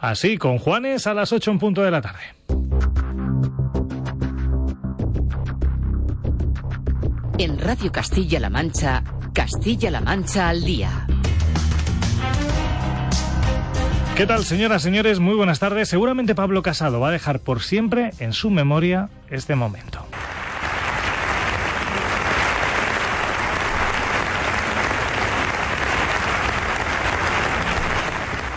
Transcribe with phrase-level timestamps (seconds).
[0.00, 2.20] Así, con Juanes a las 8 en punto de la tarde.
[7.38, 11.06] En Radio Castilla-La Mancha, Castilla-La Mancha al día.
[14.16, 15.20] ¿Qué tal, señoras, señores?
[15.20, 15.88] Muy buenas tardes.
[15.88, 20.04] Seguramente Pablo Casado va a dejar por siempre en su memoria este momento.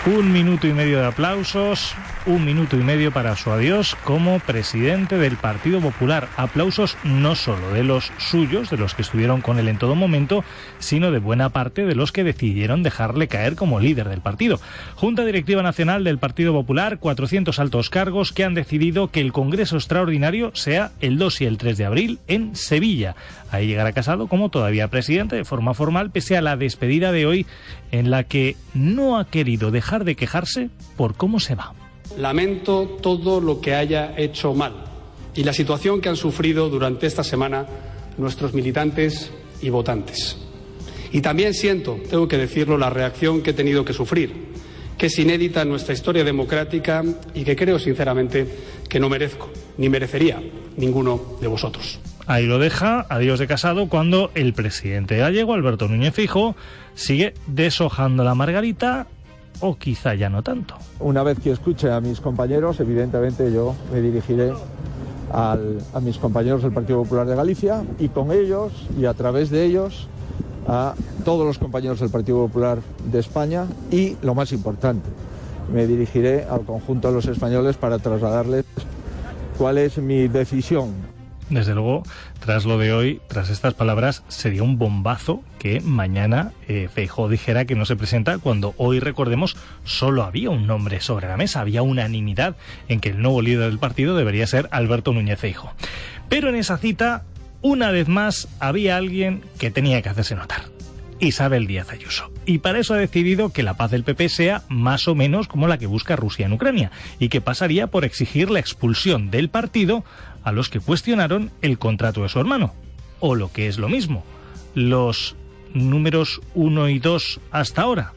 [0.05, 1.93] Un minuto y medio de aplausos,
[2.25, 6.27] un minuto y medio para su adiós como presidente del Partido Popular.
[6.37, 10.43] Aplausos no solo de los suyos, de los que estuvieron con él en todo momento,
[10.79, 14.59] sino de buena parte de los que decidieron dejarle caer como líder del partido.
[14.95, 19.75] Junta Directiva Nacional del Partido Popular, 400 altos cargos que han decidido que el Congreso
[19.75, 23.15] Extraordinario sea el 2 y el 3 de abril en Sevilla.
[23.51, 27.45] Ahí llegará Casado como todavía presidente de forma formal, pese a la despedida de hoy
[27.91, 31.80] en la que no ha querido dejar de quejarse por cómo se va.
[32.17, 34.85] Lamento todo lo que haya hecho mal
[35.35, 37.65] y la situación que han sufrido durante esta semana
[38.17, 39.31] nuestros militantes
[39.61, 40.37] y votantes.
[41.11, 44.51] Y también siento, tengo que decirlo, la reacción que he tenido que sufrir,
[44.97, 48.47] que es inédita en nuestra historia democrática y que creo sinceramente
[48.87, 50.41] que no merezco, ni merecería
[50.77, 51.99] ninguno de vosotros.
[52.27, 56.55] Ahí lo deja, adiós de casado, cuando el presidente gallego, Alberto Núñez Fijo,
[56.93, 59.07] sigue deshojando la margarita
[59.59, 60.75] o quizá ya no tanto.
[60.99, 64.53] Una vez que escuche a mis compañeros, evidentemente yo me dirigiré
[65.33, 65.57] a
[66.01, 70.07] mis compañeros del Partido Popular de Galicia y con ellos y a través de ellos
[70.67, 72.79] a todos los compañeros del Partido Popular
[73.11, 75.09] de España y, lo más importante,
[75.73, 78.65] me dirigiré al conjunto de los españoles para trasladarles
[79.57, 81.10] cuál es mi decisión
[81.51, 82.03] desde luego,
[82.39, 87.65] tras lo de hoy, tras estas palabras, sería un bombazo que mañana eh, Feijó dijera
[87.65, 91.81] que no se presenta cuando hoy, recordemos, solo había un nombre sobre la mesa, había
[91.81, 92.55] unanimidad
[92.87, 95.73] en que el nuevo líder del partido debería ser Alberto Núñez Feijó.
[96.29, 97.23] Pero en esa cita,
[97.61, 100.63] una vez más, había alguien que tenía que hacerse notar.
[101.21, 102.31] Isabel Díaz Ayuso.
[102.45, 105.67] Y para eso ha decidido que la paz del PP sea más o menos como
[105.67, 110.03] la que busca Rusia en Ucrania y que pasaría por exigir la expulsión del partido
[110.43, 112.73] a los que cuestionaron el contrato de su hermano.
[113.19, 114.23] O lo que es lo mismo,
[114.73, 115.35] los
[115.73, 118.13] números 1 y 2 hasta ahora,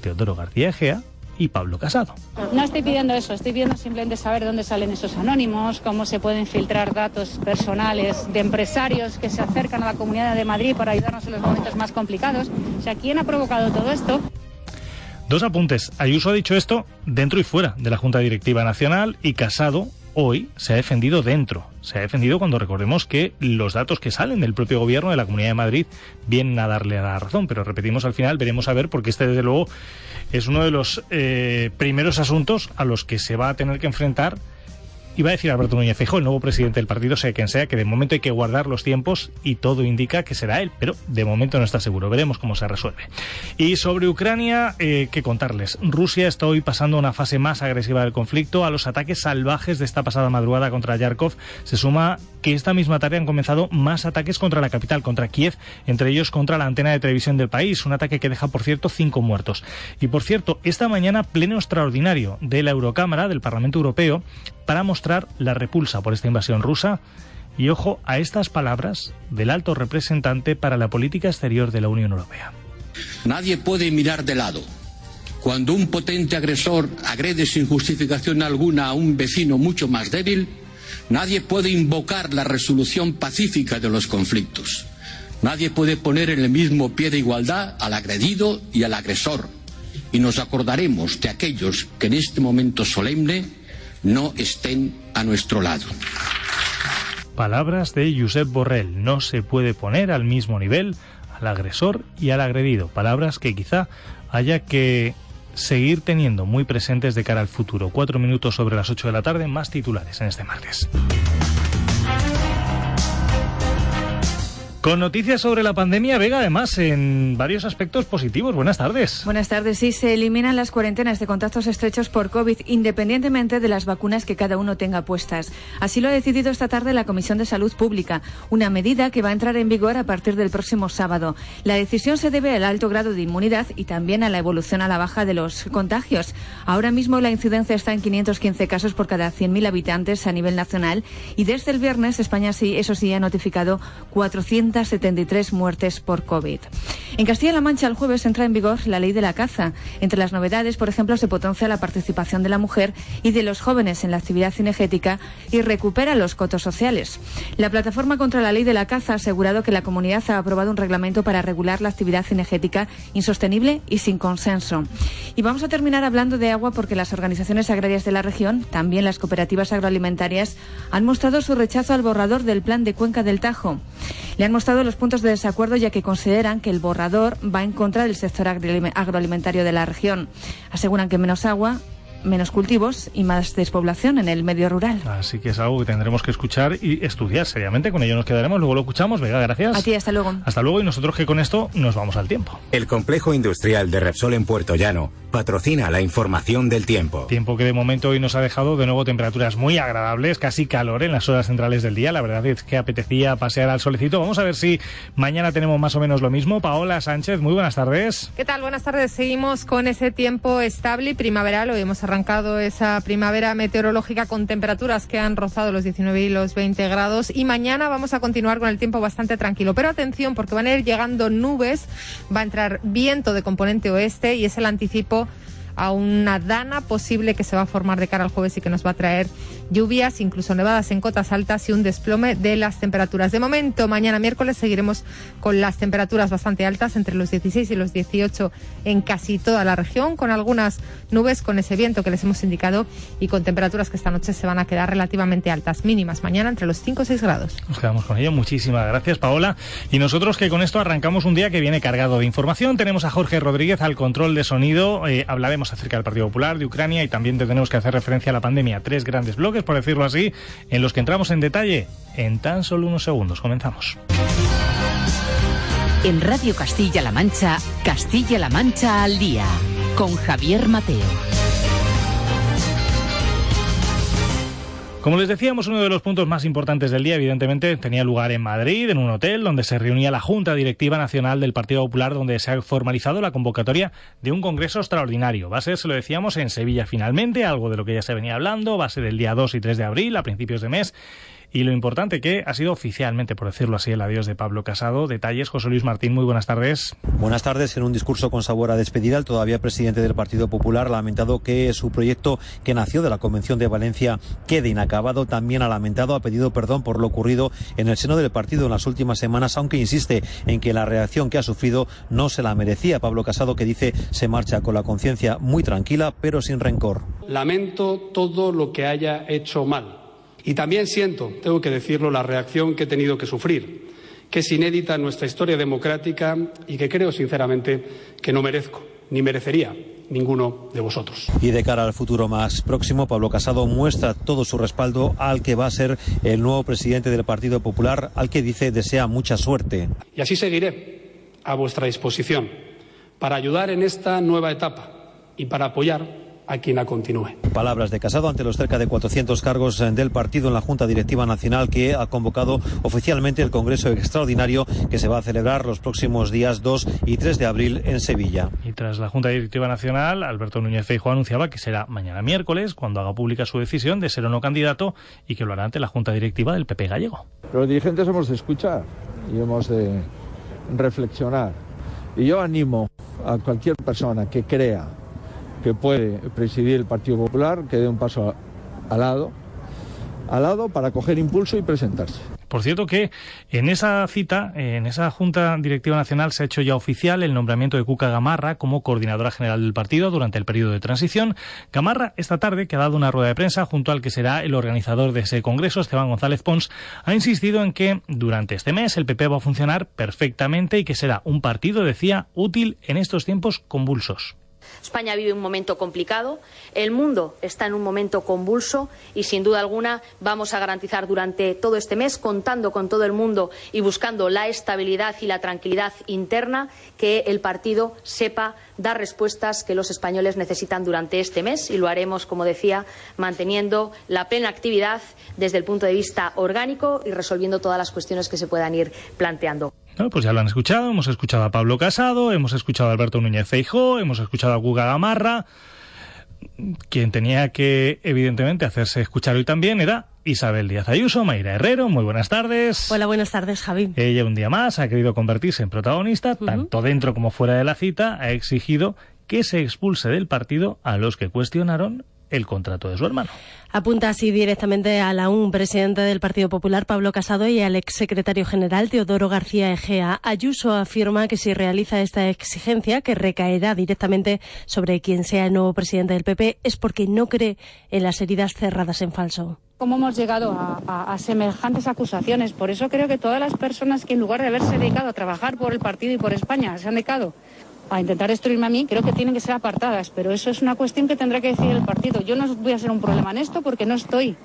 [0.00, 1.02] Teodoro García Egea
[1.38, 2.14] y Pablo Casado.
[2.52, 6.46] No estoy pidiendo eso, estoy pidiendo simplemente saber dónde salen esos anónimos, cómo se pueden
[6.46, 11.24] filtrar datos personales de empresarios que se acercan a la Comunidad de Madrid para ayudarnos
[11.26, 12.50] en los momentos más complicados.
[12.78, 14.20] O sea, ¿quién ha provocado todo esto?
[15.28, 15.92] Dos apuntes.
[15.98, 19.88] Ayuso ha dicho esto dentro y fuera de la Junta Directiva Nacional y Casado
[20.20, 21.64] hoy se ha defendido dentro.
[21.80, 25.24] Se ha defendido cuando recordemos que los datos que salen del propio gobierno de la
[25.24, 25.86] Comunidad de Madrid
[26.26, 27.46] vienen a darle la razón.
[27.46, 29.68] Pero repetimos al final, veremos a ver, porque este desde luego
[30.32, 33.86] es uno de los eh, primeros asuntos a los que se va a tener que
[33.86, 34.38] enfrentar
[35.18, 37.74] Iba a decir Alberto Núñez Feijóo, el nuevo presidente del partido, sea quien sea, que
[37.74, 41.24] de momento hay que guardar los tiempos y todo indica que será él, pero de
[41.24, 42.08] momento no está seguro.
[42.08, 43.02] Veremos cómo se resuelve.
[43.56, 45.76] Y sobre Ucrania, eh, ¿qué contarles?
[45.82, 48.64] Rusia está hoy pasando una fase más agresiva del conflicto.
[48.64, 51.32] A los ataques salvajes de esta pasada madrugada contra Yarkov
[51.64, 55.56] se suma que esta misma tarde han comenzado más ataques contra la capital, contra Kiev,
[55.88, 58.88] entre ellos contra la antena de televisión del país, un ataque que deja, por cierto,
[58.88, 59.64] cinco muertos.
[60.00, 64.22] Y por cierto, esta mañana pleno extraordinario de la Eurocámara, del Parlamento Europeo,
[64.68, 65.07] para mostrar
[65.38, 67.00] la repulsa por esta invasión rusa
[67.56, 72.12] y ojo a estas palabras del alto representante para la política exterior de la Unión
[72.12, 72.52] Europea.
[73.24, 74.62] Nadie puede mirar de lado.
[75.42, 80.48] Cuando un potente agresor agrede sin justificación alguna a un vecino mucho más débil,
[81.10, 84.86] nadie puede invocar la resolución pacífica de los conflictos.
[85.42, 89.48] Nadie puede poner en el mismo pie de igualdad al agredido y al agresor.
[90.10, 93.44] Y nos acordaremos de aquellos que en este momento solemne
[94.02, 95.84] no estén a nuestro lado.
[97.34, 99.04] Palabras de Josep Borrell.
[99.04, 100.96] No se puede poner al mismo nivel
[101.40, 102.88] al agresor y al agredido.
[102.88, 103.88] Palabras que quizá
[104.30, 105.14] haya que
[105.54, 107.90] seguir teniendo muy presentes de cara al futuro.
[107.90, 110.88] Cuatro minutos sobre las ocho de la tarde, más titulares en este martes.
[114.80, 118.54] Con noticias sobre la pandemia, Vega, además, en varios aspectos positivos.
[118.54, 119.22] Buenas tardes.
[119.24, 119.80] Buenas tardes.
[119.80, 124.36] Sí, se eliminan las cuarentenas de contactos estrechos por COVID, independientemente de las vacunas que
[124.36, 125.50] cada uno tenga puestas.
[125.80, 129.30] Así lo ha decidido esta tarde la Comisión de Salud Pública, una medida que va
[129.30, 131.34] a entrar en vigor a partir del próximo sábado.
[131.64, 134.86] La decisión se debe al alto grado de inmunidad y también a la evolución a
[134.86, 136.36] la baja de los contagios.
[136.66, 141.02] Ahora mismo la incidencia está en 515 casos por cada 100.000 habitantes a nivel nacional
[141.34, 146.60] y desde el viernes España sí, eso sí, ha notificado 400 273 muertes por COVID.
[147.16, 149.72] En Castilla-La Mancha el jueves entra en vigor la ley de la caza.
[150.00, 152.92] Entre las novedades, por ejemplo, se potencia la participación de la mujer
[153.22, 155.18] y de los jóvenes en la actividad cinegética
[155.50, 157.18] y recupera los cotos sociales.
[157.56, 160.70] La plataforma contra la ley de la caza ha asegurado que la comunidad ha aprobado
[160.70, 164.84] un reglamento para regular la actividad cinegética insostenible y sin consenso.
[165.34, 169.04] Y vamos a terminar hablando de agua porque las organizaciones agrarias de la región, también
[169.04, 170.56] las cooperativas agroalimentarias,
[170.90, 173.78] han mostrado su rechazo al borrador del plan de cuenca del Tajo.
[174.36, 177.70] Le han mostrado los puntos de desacuerdo ya que consideran que el borrador va en
[177.70, 180.28] contra del sector agroalimentario de la región.
[180.72, 181.78] Aseguran que menos agua
[182.24, 185.00] menos cultivos y más despoblación en el medio rural.
[185.06, 187.92] Así que es algo que tendremos que escuchar y estudiar seriamente.
[187.92, 189.20] Con ello nos quedaremos, luego lo escuchamos.
[189.20, 189.76] Venga, gracias.
[189.76, 190.34] A ti, hasta luego.
[190.44, 192.58] Hasta luego y nosotros que con esto nos vamos al tiempo.
[192.72, 197.26] El complejo industrial de Repsol en Puerto Llano patrocina la información del tiempo.
[197.26, 201.02] Tiempo que de momento hoy nos ha dejado de nuevo temperaturas muy agradables, casi calor
[201.02, 202.12] en las horas centrales del día.
[202.12, 204.20] La verdad es que apetecía pasear al solecito.
[204.20, 204.80] Vamos a ver si
[205.16, 206.60] mañana tenemos más o menos lo mismo.
[206.60, 208.30] Paola Sánchez, muy buenas tardes.
[208.36, 208.62] ¿Qué tal?
[208.62, 209.12] Buenas tardes.
[209.12, 211.70] Seguimos con ese tiempo estable y primaveral.
[211.70, 216.54] Hoy hemos arrancado esa primavera meteorológica con temperaturas que han rozado los 19 y los
[216.54, 217.30] 20 grados.
[217.34, 219.74] Y mañana vamos a continuar con el tiempo bastante tranquilo.
[219.74, 221.84] Pero atención, porque van a ir llegando nubes,
[222.34, 225.28] va a entrar viento de componente oeste y es el anticipo
[225.78, 228.68] a una dana posible que se va a formar de cara al jueves y que
[228.68, 229.28] nos va a traer
[229.70, 233.32] lluvias, incluso nevadas en cotas altas y un desplome de las temperaturas.
[233.32, 235.04] De momento, mañana miércoles seguiremos
[235.40, 238.50] con las temperaturas bastante altas, entre los 16 y los 18
[238.84, 240.80] en casi toda la región, con algunas
[241.10, 242.86] nubes con ese viento que les hemos indicado
[243.20, 246.66] y con temperaturas que esta noche se van a quedar relativamente altas, mínimas mañana entre
[246.66, 247.56] los 5 y 6 grados.
[247.68, 248.32] Nos quedamos con ello.
[248.32, 249.56] Muchísimas gracias, Paola.
[249.90, 252.76] Y nosotros que con esto arrancamos un día que viene cargado de información.
[252.76, 255.06] Tenemos a Jorge Rodríguez al control de sonido.
[255.06, 258.32] Eh, hablaremos acerca del Partido Popular, de Ucrania y también tenemos que hacer referencia a
[258.32, 258.80] la pandemia.
[258.82, 260.32] Tres grandes bloques, por decirlo así,
[260.70, 263.40] en los que entramos en detalle en tan solo unos segundos.
[263.40, 263.98] Comenzamos.
[266.04, 269.44] En Radio Castilla-La Mancha, Castilla-La Mancha al día,
[269.96, 271.47] con Javier Mateo.
[275.00, 278.42] Como les decíamos, uno de los puntos más importantes del día, evidentemente, tenía lugar en
[278.42, 282.38] Madrid, en un hotel donde se reunía la Junta Directiva Nacional del Partido Popular, donde
[282.40, 283.92] se ha formalizado la convocatoria
[284.22, 285.48] de un congreso extraordinario.
[285.50, 288.12] Va a ser, se lo decíamos, en Sevilla finalmente, algo de lo que ya se
[288.12, 290.68] venía hablando, va a ser el día 2 y 3 de abril, a principios de
[290.68, 290.94] mes.
[291.50, 295.06] Y lo importante que ha sido oficialmente, por decirlo así, el adiós de Pablo Casado.
[295.06, 296.94] Detalles, José Luis Martín, muy buenas tardes.
[297.18, 297.74] Buenas tardes.
[297.78, 301.42] En un discurso con sabor a despedida, el todavía presidente del Partido Popular ha lamentado
[301.42, 305.24] que su proyecto que nació de la Convención de Valencia quede inacabado.
[305.24, 308.70] También ha lamentado, ha pedido perdón por lo ocurrido en el seno del partido en
[308.70, 312.54] las últimas semanas, aunque insiste en que la reacción que ha sufrido no se la
[312.54, 313.00] merecía.
[313.00, 317.04] Pablo Casado, que dice se marcha con la conciencia muy tranquila, pero sin rencor.
[317.26, 320.07] Lamento todo lo que haya hecho mal
[320.44, 323.88] y también siento, tengo que decirlo, la reacción que he tenido que sufrir,
[324.30, 327.84] que es inédita en nuestra historia democrática y que creo sinceramente
[328.20, 329.74] que no merezco, ni merecería
[330.10, 331.26] ninguno de vosotros.
[331.42, 335.54] Y de cara al futuro más próximo, Pablo Casado muestra todo su respaldo al que
[335.54, 339.88] va a ser el nuevo presidente del Partido Popular, al que dice desea mucha suerte.
[340.14, 342.48] Y así seguiré a vuestra disposición
[343.18, 344.92] para ayudar en esta nueva etapa
[345.36, 347.28] y para apoyar a quien la continúe.
[347.52, 351.26] Palabras de Casado ante los cerca de 400 cargos del partido en la Junta Directiva
[351.26, 356.30] Nacional que ha convocado oficialmente el Congreso Extraordinario que se va a celebrar los próximos
[356.30, 358.50] días 2 y 3 de abril en Sevilla.
[358.64, 363.00] Y tras la Junta Directiva Nacional, Alberto Núñez Feijóo anunciaba que será mañana miércoles cuando
[363.00, 364.94] haga pública su decisión de ser o no candidato
[365.26, 367.26] y que lo hará ante la Junta Directiva del PP gallego.
[367.52, 368.84] Los dirigentes hemos de escuchar
[369.32, 370.02] y hemos de
[370.76, 371.52] reflexionar.
[372.16, 372.88] Y yo animo
[373.24, 374.88] a cualquier persona que crea
[375.62, 378.34] que puede presidir el Partido Popular, que dé un paso
[378.88, 379.30] al lado,
[380.28, 382.20] al lado para coger impulso y presentarse.
[382.48, 383.10] Por cierto que
[383.50, 387.76] en esa cita, en esa Junta Directiva Nacional, se ha hecho ya oficial el nombramiento
[387.76, 391.36] de Cuca Gamarra como coordinadora general del partido durante el periodo de transición.
[391.72, 394.54] Gamarra, esta tarde, que ha dado una rueda de prensa junto al que será el
[394.54, 396.70] organizador de ese congreso, Esteban González Pons,
[397.04, 400.94] ha insistido en que durante este mes el PP va a funcionar perfectamente y que
[400.94, 404.36] será un partido, decía, útil en estos tiempos convulsos.
[404.82, 406.40] España vive un momento complicado,
[406.74, 411.54] el mundo está en un momento convulso y, sin duda alguna, vamos a garantizar durante
[411.54, 415.92] todo este mes, contando con todo el mundo y buscando la estabilidad y la tranquilidad
[416.06, 421.78] interna, que el partido sepa dar respuestas que los españoles necesitan durante este mes y
[421.78, 425.02] lo haremos, como decía, manteniendo la plena actividad
[425.36, 428.92] desde el punto de vista orgánico y resolviendo todas las cuestiones que se puedan ir
[429.16, 429.72] planteando
[430.10, 433.48] pues ya lo han escuchado, hemos escuchado a Pablo Casado, hemos escuchado a Alberto Núñez
[433.48, 435.46] Feijó, hemos escuchado a Guga Gamarra.
[436.88, 442.04] Quien tenía que, evidentemente, hacerse escuchar hoy también era Isabel Díaz Ayuso, Mayra Herrero, muy
[442.04, 442.90] buenas tardes.
[442.92, 443.92] Hola, buenas tardes, Javi.
[443.96, 447.74] Ella un día más ha querido convertirse en protagonista, tanto dentro como fuera de la
[447.74, 448.94] cita, ha exigido
[449.26, 453.30] que se expulse del partido a los que cuestionaron el contrato de su hermano.
[453.70, 458.46] Apunta así directamente a la un presidente del Partido Popular, Pablo Casado, y al exsecretario
[458.46, 460.20] general, Teodoro García Egea.
[460.22, 465.74] Ayuso afirma que si realiza esta exigencia, que recaerá directamente sobre quien sea el nuevo
[465.74, 467.58] presidente del PP, es porque no cree
[467.90, 469.58] en las heridas cerradas en falso.
[469.76, 472.52] ¿Cómo hemos llegado a, a, semejantes acusaciones?
[472.52, 475.56] Por eso creo que todas las personas que en lugar de haberse dedicado a trabajar
[475.56, 477.32] por el partido y por España se han dedicado
[477.90, 480.74] a intentar destruirme a mí, creo que tienen que ser apartadas, pero eso es una
[480.74, 482.20] cuestión que tendrá que decidir el partido.
[482.20, 484.36] Yo no voy a ser un problema en esto porque no estoy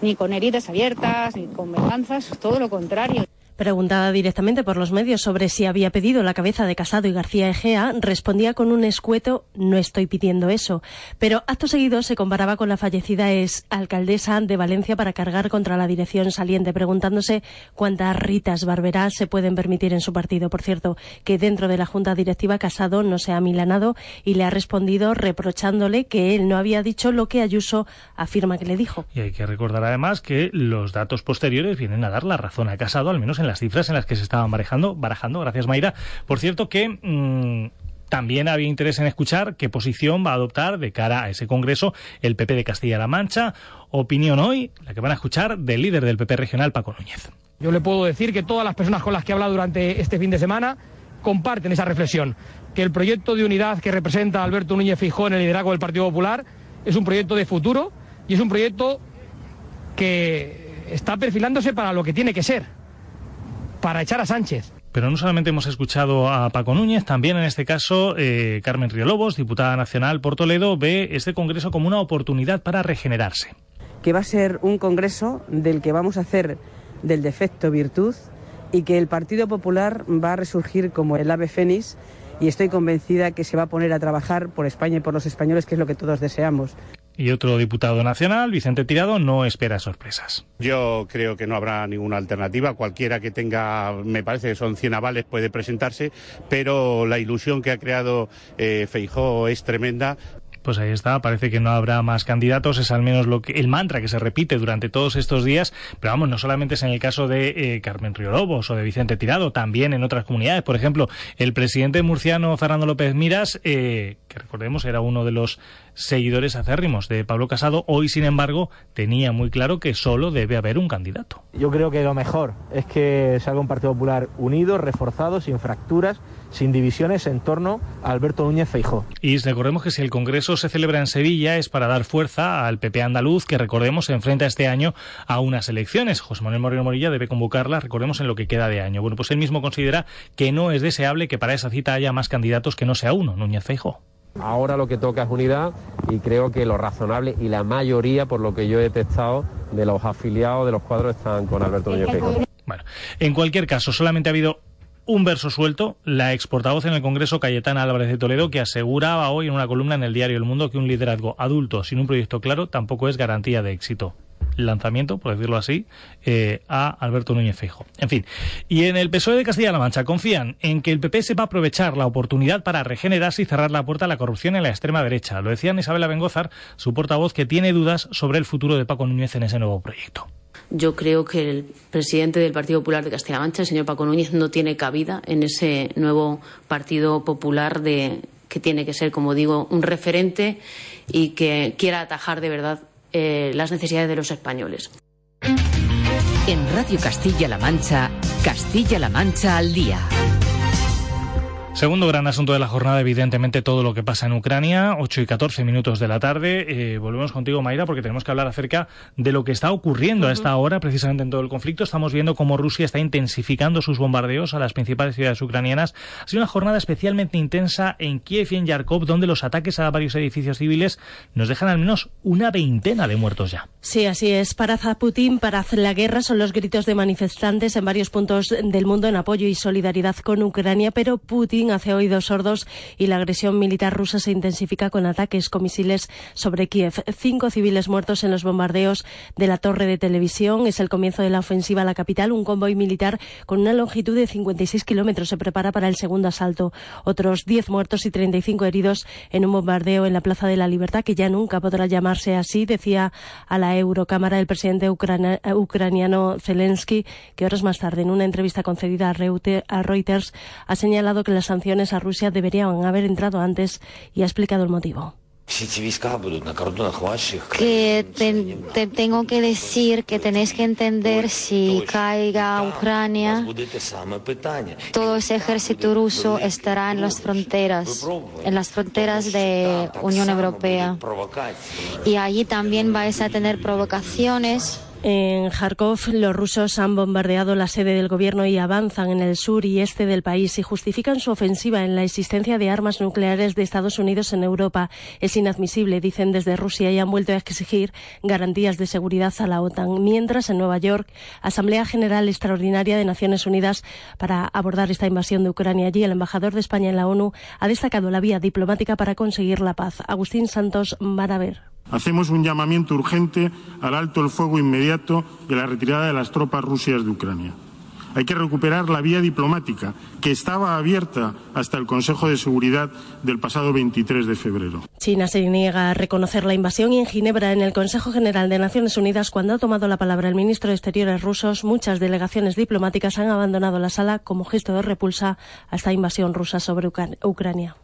[0.00, 3.24] ni con heridas abiertas, ni con venganzas, todo lo contrario.
[3.56, 7.48] Preguntada directamente por los medios sobre si había pedido la cabeza de Casado y García
[7.48, 10.82] Egea, respondía con un escueto no estoy pidiendo eso.
[11.18, 15.76] Pero acto seguido se comparaba con la fallecida ex alcaldesa de Valencia para cargar contra
[15.76, 17.42] la dirección saliente, preguntándose
[17.74, 20.50] cuántas ritas barberas se pueden permitir en su partido.
[20.50, 23.94] Por cierto, que dentro de la Junta Directiva Casado no se ha milanado
[24.24, 28.66] y le ha respondido reprochándole que él no había dicho lo que Ayuso afirma que
[28.66, 29.04] le dijo.
[29.14, 32.76] Y hay que recordar además que los datos posteriores vienen a dar la razón a
[32.76, 35.66] Casado, al menos en la las cifras en las que se estaban barajando, barajando gracias
[35.66, 35.92] Mayra.
[36.26, 37.70] Por cierto que mm,
[38.08, 41.94] también había interés en escuchar qué posición va a adoptar de cara a ese Congreso
[42.22, 43.54] el PP de Castilla-La Mancha.
[43.90, 47.30] Opinión hoy, la que van a escuchar del líder del PP regional, Paco Núñez.
[47.60, 50.18] Yo le puedo decir que todas las personas con las que he hablado durante este
[50.18, 50.76] fin de semana
[51.22, 52.36] comparten esa reflexión,
[52.74, 56.06] que el proyecto de unidad que representa Alberto Núñez Fijó en el liderazgo del Partido
[56.06, 56.44] Popular
[56.84, 57.92] es un proyecto de futuro
[58.28, 59.00] y es un proyecto
[59.96, 62.64] que está perfilándose para lo que tiene que ser,
[63.82, 64.72] para echar a Sánchez.
[64.92, 69.36] Pero no solamente hemos escuchado a Paco Núñez, también en este caso eh, Carmen Riolobos,
[69.36, 73.54] diputada nacional por Toledo, ve este Congreso como una oportunidad para regenerarse.
[74.02, 76.56] Que va a ser un Congreso del que vamos a hacer
[77.02, 78.14] del defecto virtud
[78.70, 81.98] y que el Partido Popular va a resurgir como el ave fénix
[82.40, 85.26] y estoy convencida que se va a poner a trabajar por España y por los
[85.26, 86.76] españoles, que es lo que todos deseamos.
[87.16, 90.46] Y otro diputado nacional, Vicente Tirado, no espera sorpresas.
[90.58, 92.74] Yo creo que no habrá ninguna alternativa.
[92.74, 96.10] Cualquiera que tenga, me parece que son 100 avales, puede presentarse,
[96.48, 100.16] pero la ilusión que ha creado eh, Feijó es tremenda.
[100.62, 103.68] Pues ahí está, parece que no habrá más candidatos, es al menos lo que el
[103.68, 107.00] mantra que se repite durante todos estos días, pero vamos, no solamente es en el
[107.00, 111.08] caso de eh, Carmen Riolobos o de Vicente Tirado, también en otras comunidades, por ejemplo,
[111.36, 115.58] el presidente murciano Fernando López Miras, eh, que recordemos era uno de los
[115.94, 120.78] seguidores acérrimos de Pablo Casado, hoy sin embargo tenía muy claro que solo debe haber
[120.78, 121.42] un candidato.
[121.52, 126.20] Yo creo que lo mejor es que salga un Partido Popular unido, reforzado, sin fracturas,
[126.52, 129.04] sin divisiones en torno a Alberto Núñez Feijó.
[129.20, 132.78] Y recordemos que si el Congreso se celebra en Sevilla es para dar fuerza al
[132.78, 134.94] PP andaluz que recordemos se enfrenta este año
[135.26, 136.20] a unas elecciones.
[136.20, 139.02] José Manuel Moreno Morilla debe convocarlas, recordemos en lo que queda de año.
[139.02, 140.06] Bueno, pues él mismo considera
[140.36, 143.36] que no es deseable que para esa cita haya más candidatos que no sea uno,
[143.36, 144.00] Núñez Feijó.
[144.40, 145.72] Ahora lo que toca es unidad
[146.08, 149.84] y creo que lo razonable y la mayoría, por lo que yo he detectado, de
[149.84, 152.08] los afiliados de los cuadros están con Alberto Núñez
[152.66, 152.84] Bueno,
[153.20, 154.60] en cualquier caso, solamente ha habido
[155.04, 159.30] un verso suelto, la ex portavoz en el Congreso Cayetana Álvarez de Toledo, que aseguraba
[159.30, 162.06] hoy en una columna en el diario El Mundo que un liderazgo adulto sin un
[162.06, 164.14] proyecto claro tampoco es garantía de éxito
[164.56, 165.86] lanzamiento, por decirlo así,
[166.24, 167.86] eh, a Alberto Núñez Feijo.
[167.98, 168.26] En fin,
[168.68, 172.06] y en el PSOE de Castilla-La Mancha confían en que el PP sepa aprovechar la
[172.06, 175.40] oportunidad para regenerarse y cerrar la puerta a la corrupción en la extrema derecha.
[175.40, 179.34] Lo decía Isabela Bengozar, su portavoz, que tiene dudas sobre el futuro de Paco Núñez
[179.36, 180.28] en ese nuevo proyecto.
[180.74, 184.32] Yo creo que el presidente del Partido Popular de Castilla-La Mancha, el señor Paco Núñez,
[184.32, 189.66] no tiene cabida en ese nuevo Partido Popular de que tiene que ser, como digo,
[189.70, 190.60] un referente
[191.08, 192.80] y que quiera atajar de verdad
[193.12, 194.90] eh, las necesidades de los españoles.
[196.46, 198.10] En Radio Castilla-La Mancha,
[198.42, 200.00] Castilla-La Mancha al día.
[201.74, 205.26] Segundo gran asunto de la jornada, evidentemente todo lo que pasa en Ucrania, 8 y
[205.26, 206.66] 14 minutos de la tarde.
[206.68, 210.32] Eh, volvemos contigo, Mayra, porque tenemos que hablar acerca de lo que está ocurriendo a
[210.32, 211.82] esta hora, precisamente en todo el conflicto.
[211.82, 215.94] Estamos viendo cómo Rusia está intensificando sus bombardeos a las principales ciudades ucranianas.
[216.22, 219.90] Ha sido una jornada especialmente intensa en Kiev y en Yarkov, donde los ataques a
[219.90, 221.00] varios edificios civiles
[221.34, 223.68] nos dejan al menos una veintena de muertos ya.
[223.80, 224.52] Sí, así es.
[224.54, 229.08] Para Putin, para la guerra son los gritos de manifestantes en varios puntos del mundo
[229.08, 232.66] en apoyo y solidaridad con Ucrania, pero Putin Putin hace oídos sordos
[232.98, 237.04] y la agresión militar rusa se intensifica con ataques con misiles sobre Kiev.
[237.16, 239.04] Cinco civiles muertos en los bombardeos
[239.36, 240.66] de la torre de televisión.
[240.66, 242.32] Es el comienzo de la ofensiva a la capital.
[242.32, 246.72] Un convoy militar con una longitud de 56 kilómetros se prepara para el segundo asalto.
[247.04, 251.04] Otros 10 muertos y 35 heridos en un bombardeo en la Plaza de la Libertad,
[251.04, 253.12] que ya nunca podrá llamarse así, decía
[253.46, 259.10] a la Eurocámara el presidente ucraniano Zelensky, que horas más tarde, en una entrevista concedida
[259.10, 260.34] a Reuters,
[260.66, 263.80] ha señalado que las sanciones a Rusia deberían haber entrado antes
[264.14, 265.14] y ha explicado el motivo.
[267.58, 268.06] Que
[268.72, 273.44] te, tengo que decir que tenéis que entender si caiga Ucrania,
[274.92, 278.06] todo ese ejército ruso estará en las fronteras,
[278.44, 280.96] en las fronteras de Unión Europea.
[282.06, 287.94] Y allí también vais a tener provocaciones en Kharkov, los rusos han bombardeado la sede
[287.94, 291.84] del gobierno y avanzan en el sur y este del país y justifican su ofensiva
[291.84, 294.90] en la existencia de armas nucleares de Estados Unidos en Europa.
[295.20, 297.92] Es inadmisible, dicen desde Rusia, y han vuelto a exigir
[298.22, 300.04] garantías de seguridad a la OTAN.
[300.04, 303.82] Mientras, en Nueva York, Asamblea General Extraordinaria de Naciones Unidas
[304.18, 305.88] para abordar esta invasión de Ucrania.
[305.88, 309.60] Allí, el embajador de España en la ONU ha destacado la vía diplomática para conseguir
[309.60, 310.02] la paz.
[310.06, 311.71] Agustín Santos Maraver.
[311.90, 316.30] Hacemos un llamamiento urgente al alto el fuego inmediato y a la retirada de las
[316.30, 317.52] tropas rusas de Ucrania.
[318.14, 322.90] Hay que recuperar la vía diplomática, que estaba abierta hasta el Consejo de Seguridad
[323.22, 324.82] del pasado 23 de febrero.
[324.98, 328.58] China se niega a reconocer la invasión y en Ginebra, en el Consejo General de
[328.58, 333.18] Naciones Unidas, cuando ha tomado la palabra el ministro de Exteriores ruso, muchas delegaciones diplomáticas
[333.18, 335.38] han abandonado la sala como gesto de repulsa
[335.70, 337.76] a esta invasión rusa sobre Ucrania.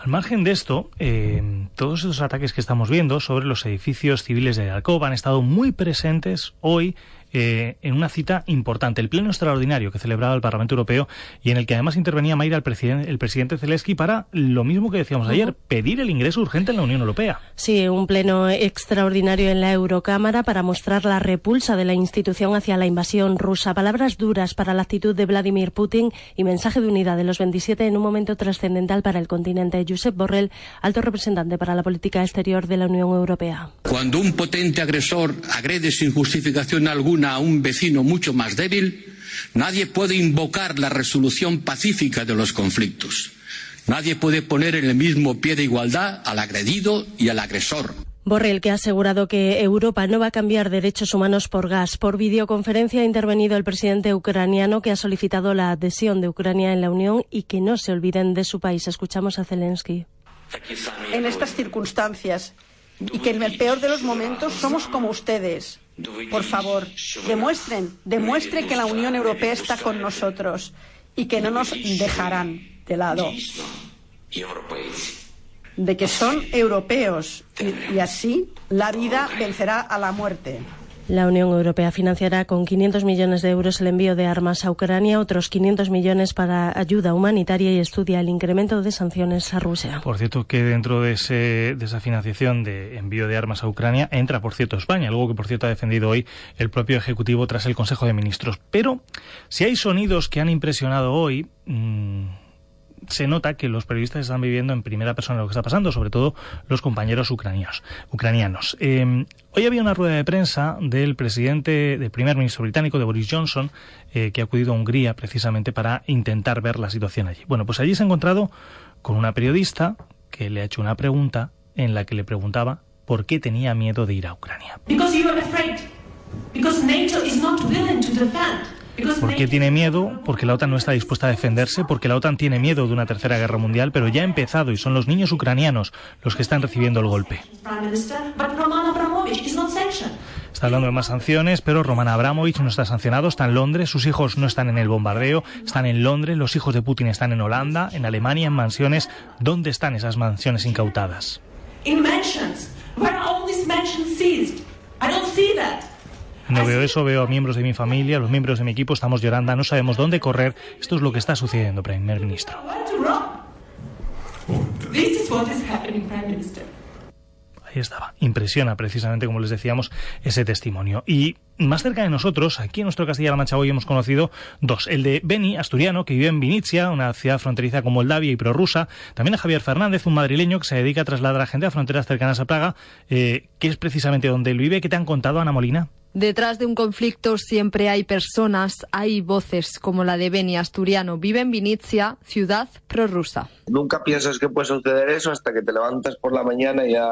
[0.00, 1.42] Al margen de esto, eh,
[1.74, 5.72] todos esos ataques que estamos viendo sobre los edificios civiles de Alcoba han estado muy
[5.72, 6.96] presentes hoy
[7.32, 11.08] eh, en una cita importante, el pleno extraordinario que celebraba el Parlamento Europeo
[11.42, 14.90] y en el que además intervenía Mayra el, presidente, el presidente Zelensky para lo mismo
[14.90, 17.40] que decíamos ayer, pedir el ingreso urgente en la Unión Europea.
[17.54, 22.76] Sí, un pleno extraordinario en la Eurocámara para mostrar la repulsa de la institución hacia
[22.76, 23.74] la invasión rusa.
[23.74, 27.86] Palabras duras para la actitud de Vladimir Putin y mensaje de unidad de los 27
[27.86, 29.84] en un momento trascendental para el continente.
[29.88, 30.50] Josep Borrell,
[30.82, 33.70] alto representante para la política exterior de la Unión Europea.
[33.82, 39.06] Cuando un potente agresor agrede sin justificación alguna a un vecino mucho más débil,
[39.54, 43.32] nadie puede invocar la resolución pacífica de los conflictos.
[43.86, 47.94] Nadie puede poner en el mismo pie de igualdad al agredido y al agresor.
[48.24, 51.96] Borrell, que ha asegurado que Europa no va a cambiar derechos humanos por gas.
[51.96, 56.82] Por videoconferencia ha intervenido el presidente ucraniano que ha solicitado la adhesión de Ucrania en
[56.82, 58.86] la Unión y que no se olviden de su país.
[58.86, 60.06] Escuchamos a Zelensky.
[61.12, 62.54] En estas circunstancias
[63.00, 65.78] y que en el peor de los momentos somos como ustedes,
[66.30, 66.86] por favor,
[67.26, 70.72] demuestren, demuestren que la Unión Europea está con nosotros
[71.16, 73.32] y que no nos dejarán de lado.
[75.76, 80.60] De que son europeos y, y así la vida vencerá a la muerte.
[81.10, 85.18] La Unión Europea financiará con 500 millones de euros el envío de armas a Ucrania,
[85.18, 90.00] otros 500 millones para ayuda humanitaria y estudia el incremento de sanciones a Rusia.
[90.04, 94.08] Por cierto, que dentro de, ese, de esa financiación de envío de armas a Ucrania
[94.12, 96.26] entra, por cierto, España, algo que, por cierto, ha defendido hoy
[96.58, 98.60] el propio Ejecutivo tras el Consejo de Ministros.
[98.70, 99.00] Pero
[99.48, 101.48] si hay sonidos que han impresionado hoy...
[101.66, 102.49] Mmm,
[103.08, 106.10] se nota que los periodistas están viviendo en primera persona lo que está pasando, sobre
[106.10, 106.34] todo
[106.68, 107.82] los compañeros ucranianos.
[108.10, 108.76] ucranianos.
[108.80, 113.28] Eh, hoy había una rueda de prensa del presidente, del primer ministro británico, de Boris
[113.30, 113.70] Johnson,
[114.14, 117.42] eh, que ha acudido a Hungría precisamente para intentar ver la situación allí.
[117.46, 118.50] Bueno, pues allí se ha encontrado
[119.02, 119.96] con una periodista
[120.30, 124.06] que le ha hecho una pregunta en la que le preguntaba por qué tenía miedo
[124.06, 124.80] de ir a Ucrania.
[124.84, 124.92] ¿Por
[129.36, 130.20] qué tiene miedo?
[130.24, 133.06] Porque la OTAN no está dispuesta a defenderse, porque la OTAN tiene miedo de una
[133.06, 136.62] tercera guerra mundial, pero ya ha empezado y son los niños ucranianos los que están
[136.62, 137.40] recibiendo el golpe.
[140.52, 144.06] Está hablando de más sanciones, pero Roman Abramovich no está sancionado, está en Londres, sus
[144.06, 147.40] hijos no están en el bombardeo, están en Londres, los hijos de Putin están en
[147.40, 149.08] Holanda, en Alemania, en mansiones.
[149.38, 151.40] ¿Dónde están esas mansiones incautadas?
[156.50, 159.22] No veo eso, veo a miembros de mi familia, los miembros de mi equipo, estamos
[159.22, 160.54] llorando, no sabemos dónde correr.
[160.80, 162.58] Esto es lo que está sucediendo, primer ministro.
[167.64, 168.14] Ahí estaba.
[168.18, 171.04] Impresiona precisamente, como les decíamos, ese testimonio.
[171.06, 174.86] Y más cerca de nosotros, aquí en nuestro Castilla-La Mancha hoy hemos conocido dos.
[174.86, 178.88] El de Beni, asturiano, que vive en Vinicia, una ciudad fronteriza con Moldavia y prorrusa.
[179.14, 182.06] También a Javier Fernández, un madrileño que se dedica a trasladar a gente a fronteras
[182.06, 182.76] cercanas a Praga,
[183.08, 184.80] eh, que es precisamente donde él vive.
[184.80, 185.88] ¿Qué te han contado, Ana Molina?
[186.12, 191.18] Detrás de un conflicto siempre hay personas, hay voces como la de Beni Asturiano.
[191.18, 193.48] Vive en Vinicia, ciudad prorrusa.
[193.68, 197.10] Nunca piensas que puede suceder eso hasta que te levantas por la mañana y ya,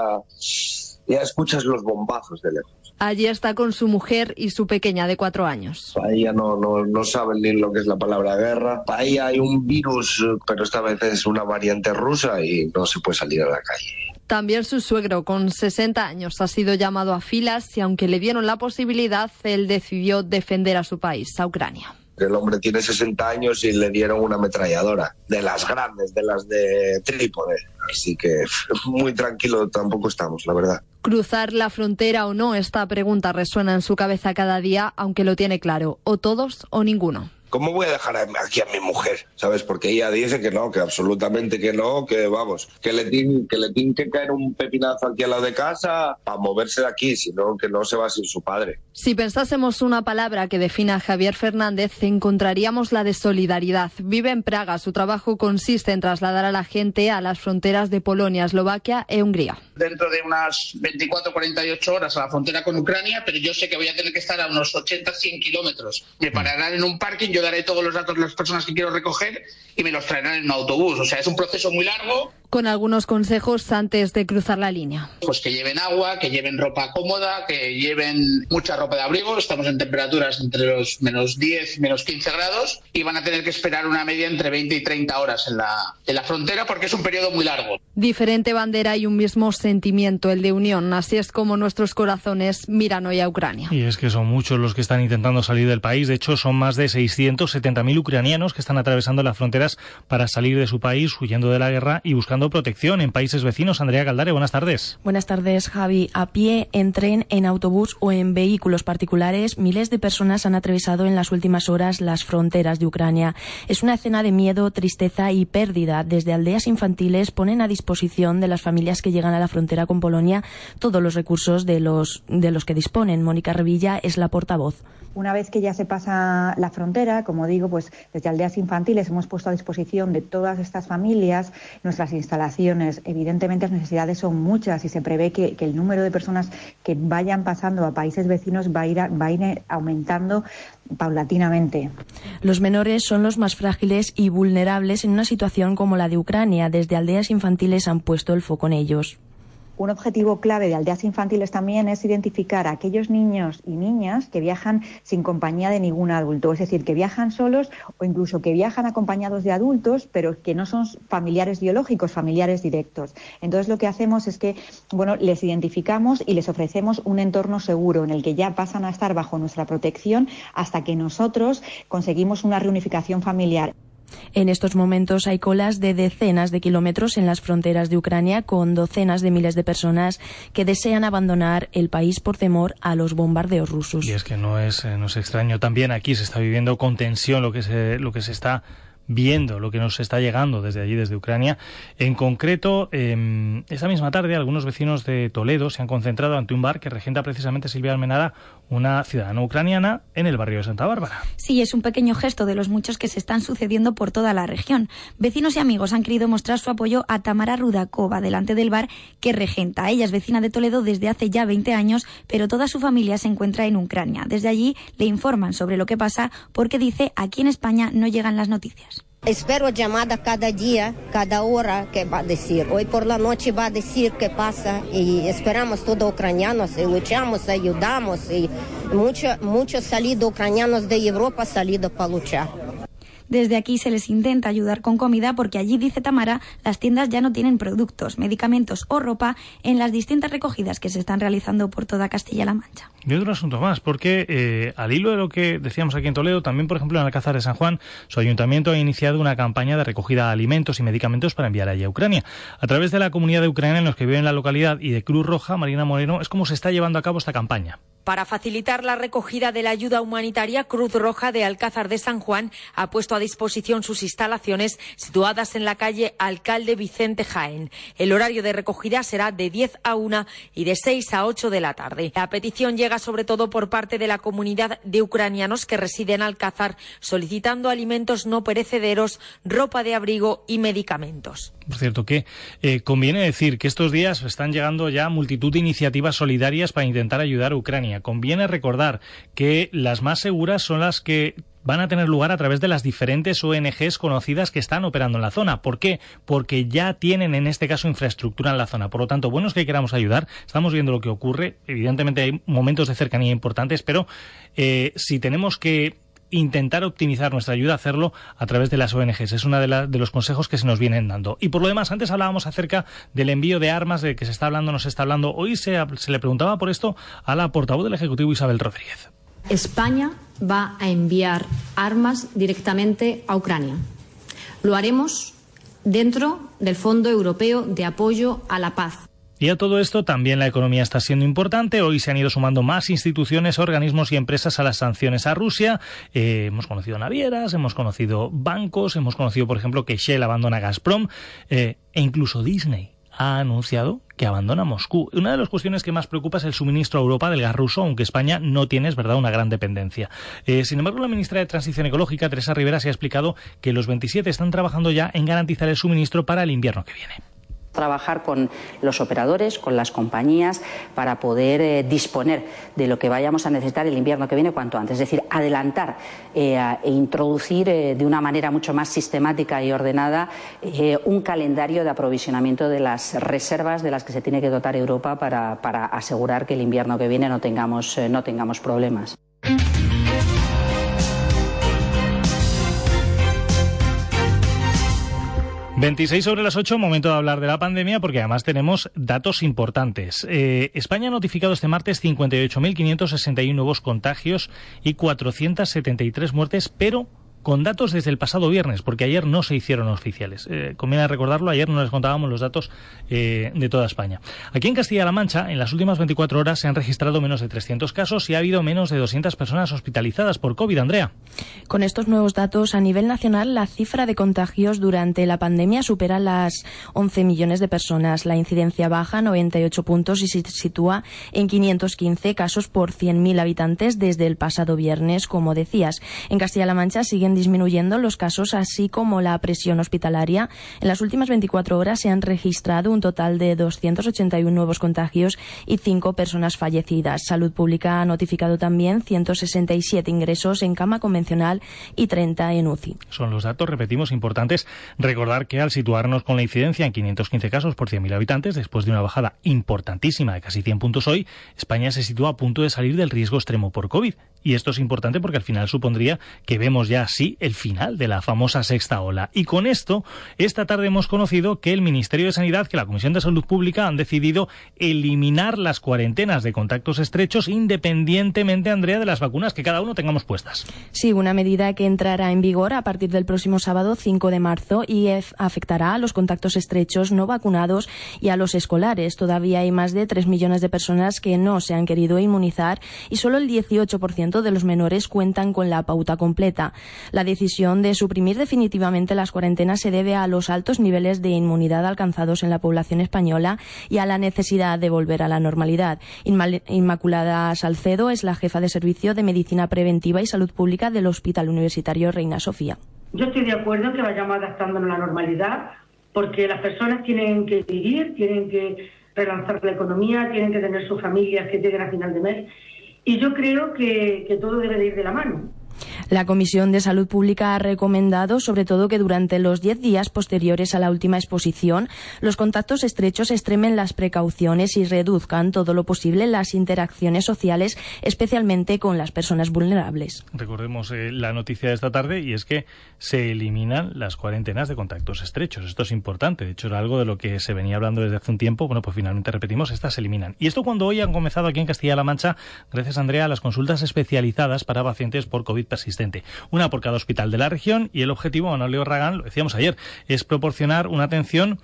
[1.06, 2.87] ya escuchas los bombazos de lejos.
[2.98, 5.92] Allí está con su mujer y su pequeña de cuatro años.
[5.94, 8.82] Para ella no, no, no saben ni lo que es la palabra guerra.
[8.98, 13.18] Ella hay un virus, pero esta vez es una variante rusa y no se puede
[13.18, 14.08] salir a la calle.
[14.26, 18.46] También su suegro, con 60 años, ha sido llamado a filas y aunque le dieron
[18.46, 21.94] la posibilidad, él decidió defender a su país, a Ucrania.
[22.26, 26.48] El hombre tiene 60 años y le dieron una ametralladora, de las grandes, de las
[26.48, 27.56] de trípode.
[27.90, 28.44] Así que
[28.86, 30.82] muy tranquilo tampoco estamos, la verdad.
[31.02, 35.36] Cruzar la frontera o no, esta pregunta resuena en su cabeza cada día, aunque lo
[35.36, 37.30] tiene claro, o todos o ninguno.
[37.50, 39.26] ¿Cómo voy a dejar aquí a mi mujer?
[39.36, 39.62] ¿Sabes?
[39.62, 44.10] Porque ella dice que no, que absolutamente que no, que vamos, que le tiene que,
[44.10, 47.84] caer un pepinazo aquí al lado de casa para moverse de aquí, sino que no
[47.84, 48.80] se va sin su padre.
[48.92, 53.92] Si pensásemos una palabra que defina a Javier Fernández, encontraríamos la de solidaridad.
[53.98, 54.78] Vive en Praga.
[54.78, 59.22] Su trabajo consiste en trasladar a la gente a las fronteras de Polonia, Eslovaquia e
[59.22, 59.58] Hungría.
[59.78, 63.76] Dentro de unas 24 48 horas a la frontera con Ucrania, pero yo sé que
[63.76, 66.04] voy a tener que estar a unos 80 100 kilómetros.
[66.18, 68.90] Me pararán en un parking, yo daré todos los datos de las personas que quiero
[68.90, 69.44] recoger
[69.76, 70.98] y me los traerán en un autobús.
[70.98, 72.32] O sea, es un proceso muy largo.
[72.50, 75.10] Con algunos consejos antes de cruzar la línea.
[75.20, 79.36] Pues que lleven agua, que lleven ropa cómoda, que lleven mucha ropa de abrigo.
[79.36, 83.44] Estamos en temperaturas entre los menos 10 y menos 15 grados y van a tener
[83.44, 86.86] que esperar una media entre 20 y 30 horas en la, en la frontera porque
[86.86, 87.76] es un periodo muy largo.
[87.94, 90.92] Diferente bandera y un mismo sentimiento, el de unión.
[90.94, 93.68] Así es como nuestros corazones miran hoy a Ucrania.
[93.70, 96.08] Y es que son muchos los que están intentando salir del país.
[96.08, 100.66] De hecho, son más de 670.000 ucranianos que están atravesando las fronteras para salir de
[100.66, 103.80] su país, huyendo de la guerra y buscando protección en países vecinos.
[103.80, 104.98] Andrea Caldare, buenas tardes.
[105.02, 106.10] Buenas tardes, Javi.
[106.14, 111.06] A pie, en tren, en autobús o en vehículos particulares, miles de personas han atravesado
[111.06, 113.34] en las últimas horas las fronteras de Ucrania.
[113.66, 116.04] Es una escena de miedo, tristeza y pérdida.
[116.04, 120.00] Desde aldeas infantiles ponen a disposición de las familias que llegan a la frontera con
[120.00, 120.44] Polonia
[120.78, 123.22] todos los recursos de los, de los que disponen.
[123.22, 124.84] Mónica Revilla es la portavoz.
[125.14, 129.26] Una vez que ya se pasa la frontera, como digo, pues desde aldeas infantiles hemos
[129.26, 133.00] puesto a disposición de todas estas familias nuestras instalaciones.
[133.06, 136.50] Evidentemente las necesidades son muchas y se prevé que, el número de personas
[136.84, 140.44] que vayan pasando a países vecinos va a ir, va a ir aumentando
[140.98, 141.90] paulatinamente.
[142.42, 146.68] Los menores son los más frágiles y vulnerables en una situación como la de Ucrania.
[146.68, 149.18] Desde aldeas infantiles han puesto el foco en ellos.
[149.78, 154.40] Un objetivo clave de aldeas infantiles también es identificar a aquellos niños y niñas que
[154.40, 158.86] viajan sin compañía de ningún adulto, es decir, que viajan solos o incluso que viajan
[158.86, 163.14] acompañados de adultos, pero que no son familiares biológicos, familiares directos.
[163.40, 164.56] Entonces lo que hacemos es que,
[164.90, 168.90] bueno, les identificamos y les ofrecemos un entorno seguro en el que ya pasan a
[168.90, 173.74] estar bajo nuestra protección hasta que nosotros conseguimos una reunificación familiar.
[174.34, 178.74] En estos momentos hay colas de decenas de kilómetros en las fronteras de Ucrania con
[178.74, 180.20] docenas de miles de personas
[180.52, 184.06] que desean abandonar el país por temor a los bombardeos rusos.
[184.06, 185.58] Y es que no es, es extraño.
[185.58, 188.62] También aquí se está viviendo con tensión lo que se, lo que se está
[189.08, 191.58] viendo lo que nos está llegando desde allí, desde Ucrania.
[191.98, 196.62] En concreto, eh, esta misma tarde algunos vecinos de Toledo se han concentrado ante un
[196.62, 198.34] bar que regenta precisamente Silvia Almenada,
[198.70, 201.22] una ciudadana ucraniana, en el barrio de Santa Bárbara.
[201.36, 204.46] Sí, es un pequeño gesto de los muchos que se están sucediendo por toda la
[204.46, 204.88] región.
[205.18, 208.88] Vecinos y amigos han querido mostrar su apoyo a Tamara Rudakova delante del bar
[209.20, 209.88] que regenta.
[209.90, 213.28] Ella es vecina de Toledo desde hace ya 20 años, pero toda su familia se
[213.28, 214.24] encuentra en Ucrania.
[214.26, 218.36] Desde allí le informan sobre lo que pasa porque dice aquí en España no llegan
[218.36, 219.07] las noticias.
[219.24, 222.66] Espero llamada cada día, cada hora que va a decir.
[222.70, 227.48] Hoy por la noche va a decir qué pasa y esperamos todos ucranianos y luchamos,
[227.48, 228.48] ayudamos y
[228.92, 232.48] muchos mucho salido ucranianos de Europa salido para luchar.
[233.28, 237.20] Desde aquí se les intenta ayudar con comida porque allí, dice Tamara, las tiendas ya
[237.20, 241.84] no tienen productos, medicamentos o ropa en las distintas recogidas que se están realizando por
[241.84, 242.90] toda Castilla-La Mancha.
[243.08, 246.42] Y otro asunto más, porque eh, al hilo de lo que decíamos aquí en Toledo,
[246.42, 249.84] también, por ejemplo, en Alcázar de San Juan, su ayuntamiento ha iniciado una campaña de
[249.84, 252.22] recogida de alimentos y medicamentos para enviar allí a Ucrania.
[252.60, 254.90] A través de la comunidad de Ucrania en los que viven en la localidad y
[254.90, 257.78] de Cruz Roja, Marina Moreno, es como se está llevando a cabo esta campaña.
[258.08, 262.50] Para facilitar la recogida de la ayuda humanitaria, Cruz Roja de Alcázar de San Juan
[262.74, 267.70] ha puesto a disposición sus instalaciones situadas en la calle Alcalde Vicente Jaén.
[267.98, 271.60] El horario de recogida será de 10 a 1 y de 6 a 8 de
[271.60, 272.10] la tarde.
[272.14, 276.22] La petición llega sobre todo por parte de la comunidad de ucranianos que residen en
[276.22, 281.52] Alcázar, solicitando alimentos no perecederos, ropa de abrigo y medicamentos.
[281.66, 282.24] Por cierto, que
[282.62, 287.20] eh, conviene decir que estos días están llegando ya multitud de iniciativas solidarias para intentar
[287.20, 288.00] ayudar a Ucrania.
[288.00, 289.00] Conviene recordar
[289.34, 291.34] que las más seguras son las que
[291.68, 295.22] van a tener lugar a través de las diferentes ONGs conocidas que están operando en
[295.22, 295.60] la zona.
[295.60, 296.00] ¿Por qué?
[296.24, 298.88] Porque ya tienen en este caso infraestructura en la zona.
[298.88, 300.28] Por lo tanto, bueno es que queramos ayudar.
[300.46, 301.58] Estamos viendo lo que ocurre.
[301.66, 304.06] Evidentemente hay momentos de cercanía importantes, pero
[304.56, 305.98] eh, si tenemos que
[306.30, 309.32] intentar optimizar nuestra ayuda, hacerlo a través de las ONGs.
[309.32, 311.36] Es uno de, los consejos que se nos vienen dando.
[311.38, 314.46] Y por lo demás, antes hablábamos acerca del envío de armas, de que se está
[314.46, 315.34] hablando, no se está hablando.
[315.34, 319.10] Hoy se le preguntaba por esto a la portavoz del Ejecutivo, Isabel Rodríguez.
[319.50, 323.74] España va a enviar armas directamente a Ucrania.
[324.62, 325.34] Lo haremos
[325.84, 329.08] dentro del Fondo Europeo de Apoyo a la Paz.
[329.40, 331.80] Y a todo esto también la economía está siendo importante.
[331.80, 335.80] Hoy se han ido sumando más instituciones, organismos y empresas a las sanciones a Rusia.
[336.12, 341.06] Eh, hemos conocido navieras, hemos conocido bancos, hemos conocido, por ejemplo, que Shell abandona Gazprom
[341.50, 345.10] eh, e incluso Disney ha anunciado que abandona Moscú.
[345.12, 347.82] Una de las cuestiones que más preocupa es el suministro a Europa del gas ruso,
[347.82, 350.08] aunque España no tiene, es verdad, una gran dependencia.
[350.46, 353.86] Eh, sin embargo, la ministra de Transición Ecológica, Teresa Rivera, se ha explicado que los
[353.86, 357.14] 27 están trabajando ya en garantizar el suministro para el invierno que viene
[357.72, 358.50] trabajar con
[358.82, 360.62] los operadores, con las compañías,
[360.94, 362.44] para poder eh, disponer
[362.76, 364.94] de lo que vayamos a necesitar el invierno que viene cuanto antes.
[364.94, 365.96] Es decir, adelantar
[366.34, 370.28] eh, e introducir eh, de una manera mucho más sistemática y ordenada
[371.04, 375.18] un calendario de aprovisionamiento de las reservas de las que se tiene que dotar Europa
[375.18, 379.16] para, para asegurar que el invierno que viene no tengamos, no tengamos problemas.
[385.80, 390.26] 26 sobre las 8, momento de hablar de la pandemia porque además tenemos datos importantes.
[390.28, 394.50] Eh, España ha notificado este martes 58.561 nuevos contagios
[394.82, 397.06] y 473 muertes, pero
[397.48, 400.46] con datos desde el pasado viernes, porque ayer no se hicieron oficiales.
[400.50, 402.70] Eh, conviene recordarlo, ayer no les contábamos los datos
[403.08, 404.20] eh, de toda España.
[404.52, 407.94] Aquí en Castilla-La Mancha, en las últimas 24 horas se han registrado menos de 300
[407.94, 410.76] casos y ha habido menos de 200 personas hospitalizadas por COVID.
[410.76, 411.12] Andrea.
[411.68, 416.18] Con estos nuevos datos, a nivel nacional, la cifra de contagios durante la pandemia supera
[416.18, 418.26] las 11 millones de personas.
[418.26, 424.26] La incidencia baja 98 puntos y se sitúa en 515 casos por 100.000 habitantes desde
[424.26, 426.02] el pasado viernes, como decías.
[426.28, 430.50] En Castilla-La Mancha siguen disminuyendo los casos, así como la presión hospitalaria.
[430.80, 435.78] En las últimas 24 horas se han registrado un total de 281 nuevos contagios y
[435.78, 437.22] 5 personas fallecidas.
[437.24, 441.62] Salud Pública ha notificado también 167 ingresos en cama convencional
[441.96, 442.96] y 30 en UCI.
[443.10, 444.66] Son los datos, repetimos, importantes.
[444.98, 448.90] Recordar que al situarnos con la incidencia en 515 casos por 100.000 habitantes, después de
[448.90, 452.96] una bajada importantísima de casi 100 puntos hoy, España se sitúa a punto de salir
[452.96, 454.14] del riesgo extremo por COVID.
[454.42, 458.08] Y esto es importante porque al final supondría que vemos ya así el final de
[458.08, 459.30] la famosa sexta ola.
[459.32, 460.04] Y con esto,
[460.38, 463.86] esta tarde hemos conocido que el Ministerio de Sanidad, que la Comisión de Salud Pública
[463.86, 469.80] han decidido eliminar las cuarentenas de contactos estrechos independientemente, Andrea, de las vacunas que cada
[469.80, 470.66] uno tengamos puestas.
[470.92, 474.84] Sí, una medida que entrará en vigor a partir del próximo sábado 5 de marzo
[474.86, 477.88] y afectará a los contactos estrechos no vacunados
[478.20, 479.16] y a los escolares.
[479.16, 483.16] Todavía hay más de 3 millones de personas que no se han querido inmunizar y
[483.16, 486.72] solo el 18% de los menores cuentan con la pauta completa.
[487.12, 491.86] La decisión de suprimir definitivamente las cuarentenas se debe a los altos niveles de inmunidad
[491.86, 495.98] alcanzados en la población española y a la necesidad de volver a la normalidad.
[496.24, 501.48] Inmaculada Salcedo es la jefa de Servicio de Medicina Preventiva y Salud Pública del Hospital
[501.48, 502.78] Universitario Reina Sofía.
[503.12, 505.70] Yo estoy de acuerdo que vayamos adaptándonos a la normalidad
[506.12, 511.00] porque las personas tienen que vivir, tienen que relanzar la economía, tienen que tener sus
[511.00, 512.46] familias que lleguen a final de mes
[513.08, 515.50] y yo creo que, todo debe de ir de la mano.
[516.10, 520.74] La Comisión de Salud Pública ha recomendado, sobre todo, que durante los diez días posteriores
[520.74, 521.90] a la última exposición,
[522.22, 528.78] los contactos estrechos extremen las precauciones y reduzcan todo lo posible las interacciones sociales, especialmente
[528.78, 530.24] con las personas vulnerables.
[530.32, 532.64] Recordemos eh, la noticia de esta tarde y es que
[532.96, 535.66] se eliminan las cuarentenas de contactos estrechos.
[535.66, 536.46] Esto es importante.
[536.46, 538.66] De hecho, era algo de lo que se venía hablando desde hace un tiempo.
[538.66, 540.36] Bueno, pues finalmente repetimos, estas se eliminan.
[540.38, 542.36] Y esto cuando hoy han comenzado aquí en Castilla-La Mancha,
[542.72, 545.97] gracias Andrea, a las consultas especializadas para pacientes por COVID persistente.
[546.50, 549.76] Una por cada hospital de la región y el objetivo, Manolio Ragán, lo decíamos ayer,
[550.06, 551.60] es proporcionar una atención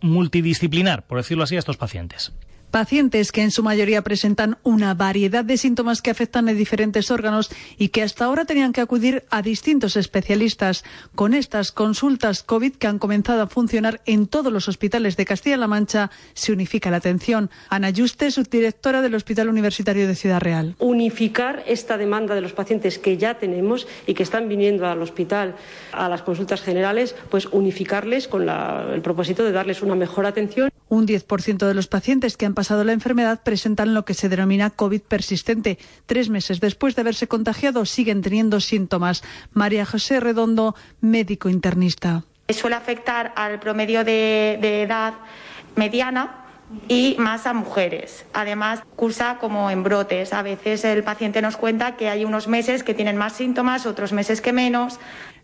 [0.00, 2.32] multidisciplinar, por decirlo así, a estos pacientes.
[2.74, 7.52] Pacientes que en su mayoría presentan una variedad de síntomas que afectan a diferentes órganos
[7.78, 10.82] y que hasta ahora tenían que acudir a distintos especialistas.
[11.14, 15.68] Con estas consultas COVID que han comenzado a funcionar en todos los hospitales de Castilla-La
[15.68, 17.48] Mancha, se unifica la atención.
[17.68, 20.74] Ana Yuste, subdirectora del Hospital Universitario de Ciudad Real.
[20.80, 25.54] Unificar esta demanda de los pacientes que ya tenemos y que están viniendo al hospital
[25.92, 30.70] a las consultas generales, pues unificarles con el propósito de darles una mejor atención.
[30.88, 34.70] Un 10% de los pacientes que han pasado la enfermedad presentan lo que se denomina
[34.70, 35.78] COVID persistente.
[36.06, 39.22] Tres meses después de haberse contagiado siguen teniendo síntomas.
[39.52, 42.24] María José Redondo, médico internista.
[42.48, 45.14] Suele afectar al promedio de, de edad
[45.76, 46.43] mediana
[46.88, 48.24] y más a mujeres.
[48.32, 50.32] Además, cursa como en brotes.
[50.32, 54.12] A veces el paciente nos cuenta que hay unos meses que tienen más síntomas, otros
[54.12, 54.98] meses que menos.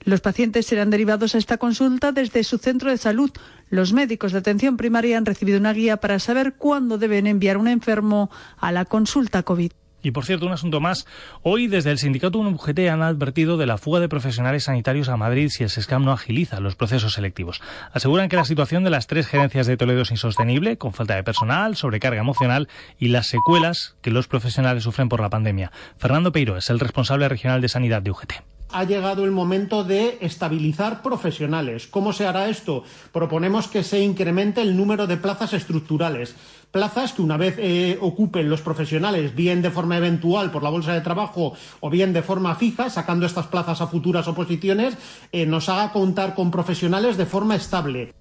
[0.05, 3.31] Los pacientes serán derivados a esta consulta desde su centro de salud.
[3.69, 7.69] Los médicos de atención primaria han recibido una guía para saber cuándo deben enviar un
[7.69, 9.73] enfermo a la consulta COVID.
[10.03, 11.07] Y por cierto, un asunto más.
[11.43, 15.49] Hoy, desde el sindicato UGT han advertido de la fuga de profesionales sanitarios a Madrid
[15.51, 17.61] si el SESCAM no agiliza los procesos selectivos.
[17.93, 21.25] Aseguran que la situación de las tres gerencias de Toledo es insostenible, con falta de
[21.25, 25.73] personal, sobrecarga emocional y las secuelas que los profesionales sufren por la pandemia.
[25.99, 28.33] Fernando Peiro es el responsable regional de sanidad de UGT
[28.73, 31.87] ha llegado el momento de estabilizar profesionales.
[31.87, 32.85] ¿Cómo se hará esto?
[33.13, 36.37] Proponemos que se incremente el número de plazas estructurales.
[36.71, 40.95] Plazas que una vez eh, ocupen los profesionales, bien de forma eventual por la bolsa
[40.95, 44.97] de trabajo o bien de forma fija, sacando estas plazas a futuras oposiciones,
[45.33, 48.15] eh, nos haga contar con profesionales de forma estable.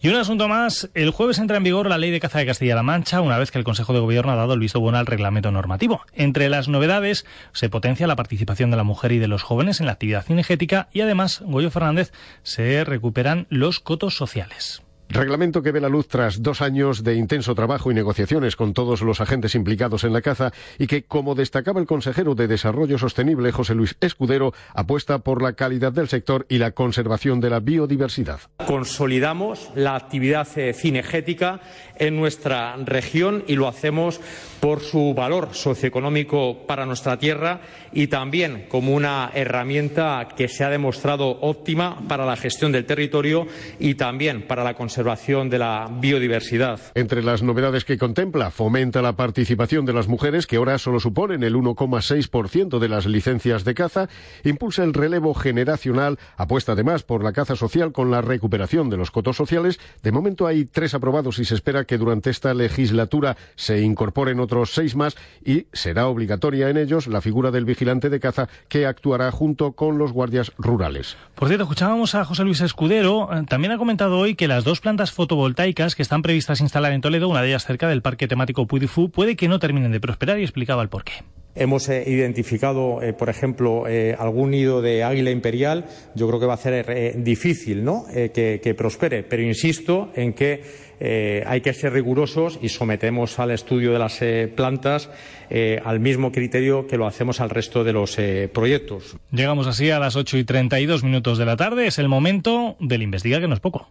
[0.00, 2.82] Y un asunto más, el jueves entra en vigor la ley de caza de Castilla-La
[2.82, 5.50] Mancha, una vez que el Consejo de Gobierno ha dado el visto bueno al reglamento
[5.50, 6.02] normativo.
[6.12, 9.86] Entre las novedades se potencia la participación de la mujer y de los jóvenes en
[9.86, 12.12] la actividad cinegética y además, Goyo Fernández,
[12.42, 14.82] se recuperan los cotos sociales.
[15.08, 19.02] Reglamento que ve la luz tras dos años de intenso trabajo y negociaciones con todos
[19.02, 23.52] los agentes implicados en la caza y que, como destacaba el consejero de Desarrollo Sostenible,
[23.52, 28.40] José Luis Escudero, apuesta por la calidad del sector y la conservación de la biodiversidad.
[28.66, 31.60] Consolidamos la actividad eh, cinegética
[31.98, 34.20] en nuestra región y lo hacemos
[34.60, 37.60] por su valor socioeconómico para nuestra tierra
[37.92, 43.46] y también como una herramienta que se ha demostrado óptima para la gestión del territorio
[43.78, 46.80] y también para la conservación de la biodiversidad.
[46.94, 51.42] Entre las novedades que contempla, fomenta la participación de las mujeres, que ahora solo suponen
[51.42, 54.08] el 1,6% de las licencias de caza,
[54.44, 59.10] impulsa el relevo generacional, apuesta además por la caza social con la recuperación de los
[59.10, 59.78] cotos sociales.
[60.02, 64.55] De momento hay tres aprobados y se espera que durante esta legislatura se incorporen otros
[64.64, 69.30] seis más y será obligatoria en ellos la figura del vigilante de caza que actuará
[69.30, 71.16] junto con los guardias rurales.
[71.34, 73.28] Por cierto, escuchábamos a José Luis Escudero.
[73.32, 77.00] Eh, también ha comentado hoy que las dos plantas fotovoltaicas que están previstas instalar en
[77.00, 80.38] Toledo, una de ellas cerca del parque temático Pudifú, puede que no terminen de prosperar
[80.38, 81.24] y explicaba el porqué.
[81.56, 83.84] Hemos eh, identificado, eh, por ejemplo,
[84.18, 85.86] algún nido de águila imperial.
[86.14, 88.06] Yo creo que va a ser difícil ¿no?
[88.12, 93.92] que prospere, pero insisto en que eh, hay que ser rigurosos y sometemos al estudio
[93.92, 95.10] de las eh, plantas
[95.50, 98.16] eh, al mismo criterio que lo hacemos al resto de los
[98.52, 99.16] proyectos.
[99.30, 101.86] Llegamos así a las 8 y 32 minutos de la tarde.
[101.86, 103.88] Es el momento del investigar, que no es poco.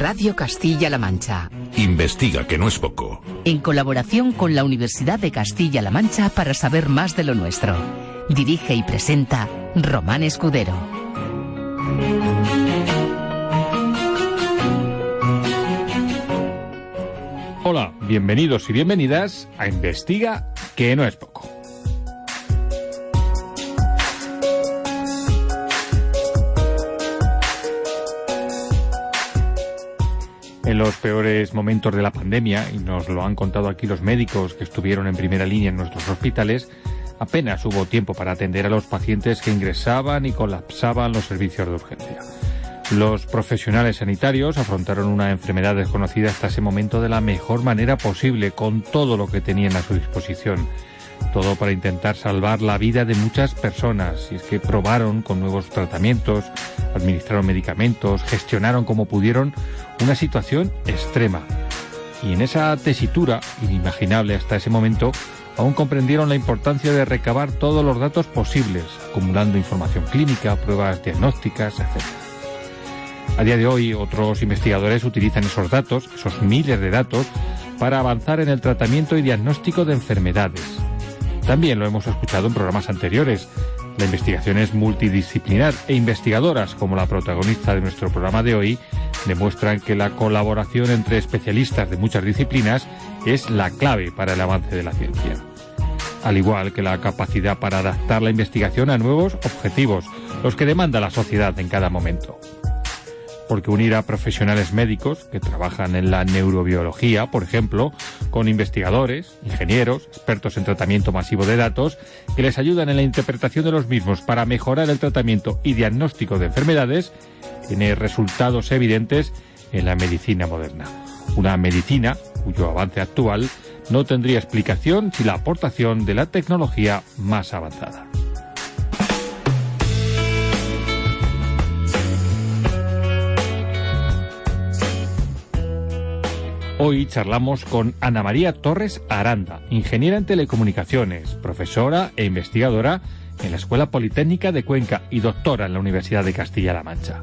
[0.00, 1.50] Radio Castilla-La Mancha.
[1.76, 3.20] Investiga, que no es poco.
[3.44, 7.76] En colaboración con la Universidad de Castilla-La Mancha para saber más de lo nuestro.
[8.30, 10.72] Dirige y presenta Román Escudero.
[17.62, 21.59] Hola, bienvenidos y bienvenidas a Investiga, que no es poco.
[30.70, 34.54] En los peores momentos de la pandemia, y nos lo han contado aquí los médicos
[34.54, 36.70] que estuvieron en primera línea en nuestros hospitales,
[37.18, 41.74] Apenas hubo tiempo para atender a los pacientes que ingresaban y colapsaban los servicios de
[41.74, 42.18] urgencia.
[42.92, 48.52] Los profesionales sanitarios afrontaron una enfermedad desconocida hasta ese momento de la mejor manera posible,
[48.52, 50.66] con todo lo que tenían a su disposición.
[51.32, 54.28] Todo para intentar salvar la vida de muchas personas.
[54.30, 56.44] Y es que probaron con nuevos tratamientos,
[56.94, 59.54] administraron medicamentos, gestionaron como pudieron
[60.02, 61.42] una situación extrema.
[62.22, 65.12] Y en esa tesitura, inimaginable hasta ese momento,
[65.56, 71.74] aún comprendieron la importancia de recabar todos los datos posibles, acumulando información clínica, pruebas diagnósticas,
[71.80, 72.02] etc.
[73.38, 77.26] A día de hoy, otros investigadores utilizan esos datos, esos miles de datos,
[77.78, 80.62] para avanzar en el tratamiento y diagnóstico de enfermedades.
[81.50, 83.48] También lo hemos escuchado en programas anteriores.
[83.98, 88.78] La investigación es multidisciplinar e investigadoras, como la protagonista de nuestro programa de hoy,
[89.26, 92.86] demuestran que la colaboración entre especialistas de muchas disciplinas
[93.26, 95.42] es la clave para el avance de la ciencia.
[96.22, 100.04] Al igual que la capacidad para adaptar la investigación a nuevos objetivos,
[100.44, 102.38] los que demanda la sociedad en cada momento
[103.50, 107.92] porque unir a profesionales médicos que trabajan en la neurobiología, por ejemplo,
[108.30, 111.98] con investigadores, ingenieros, expertos en tratamiento masivo de datos,
[112.36, 116.38] que les ayudan en la interpretación de los mismos para mejorar el tratamiento y diagnóstico
[116.38, 117.12] de enfermedades,
[117.66, 119.32] tiene resultados evidentes
[119.72, 120.84] en la medicina moderna.
[121.34, 123.48] Una medicina cuyo avance actual
[123.90, 128.09] no tendría explicación sin la aportación de la tecnología más avanzada.
[136.82, 143.02] Hoy charlamos con Ana María Torres Aranda, ingeniera en telecomunicaciones, profesora e investigadora
[143.44, 147.22] en la Escuela Politécnica de Cuenca y doctora en la Universidad de Castilla-La Mancha.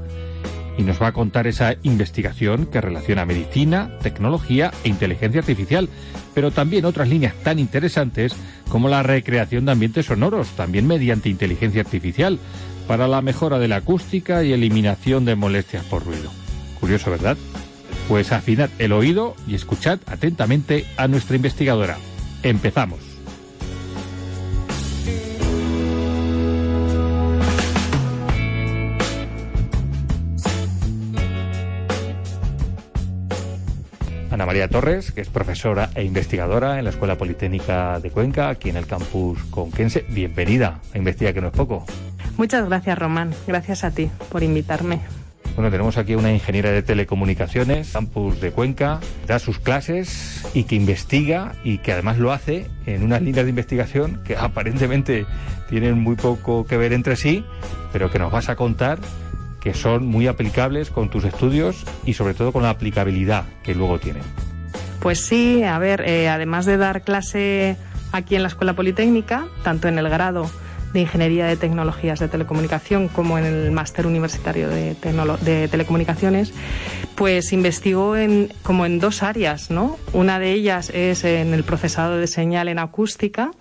[0.77, 5.89] Y nos va a contar esa investigación que relaciona medicina, tecnología e inteligencia artificial,
[6.35, 8.35] pero también otras líneas tan interesantes
[8.69, 12.37] como la recreación de ambientes sonoros, también mediante inteligencia artificial,
[12.87, 16.29] para la mejora de la acústica y eliminación de molestias por ruido.
[16.79, 17.37] Curioso, ¿verdad?
[18.07, 21.97] Pues afinad el oído y escuchad atentamente a nuestra investigadora.
[22.41, 22.99] Empezamos.
[34.31, 38.69] Ana María Torres, que es profesora e investigadora en la Escuela Politécnica de Cuenca, aquí
[38.69, 40.05] en el campus conquense.
[40.09, 41.85] Bienvenida a Investiga que no es poco.
[42.37, 43.33] Muchas gracias, Román.
[43.47, 45.01] Gracias a ti por invitarme.
[45.57, 50.75] Bueno, tenemos aquí una ingeniera de telecomunicaciones, campus de Cuenca, da sus clases y que
[50.75, 55.25] investiga y que además lo hace en unas líneas de investigación que aparentemente
[55.67, 57.43] tienen muy poco que ver entre sí,
[57.91, 58.99] pero que nos vas a contar
[59.59, 63.97] que son muy aplicables con tus estudios y sobre todo con la aplicabilidad que luego
[63.97, 64.21] tienen.
[64.99, 67.77] Pues sí, a ver, eh, además de dar clase
[68.11, 70.51] aquí en la Escuela Politécnica, tanto en el grado
[70.93, 74.95] de Ingeniería de Tecnologías de Telecomunicación como en el Máster Universitario de,
[75.41, 76.53] de, Telecomunicaciones,
[77.15, 79.97] pues investigó en, como en dos áreas, ¿no?
[80.13, 83.51] Una de ellas es en el procesado de señal en acústica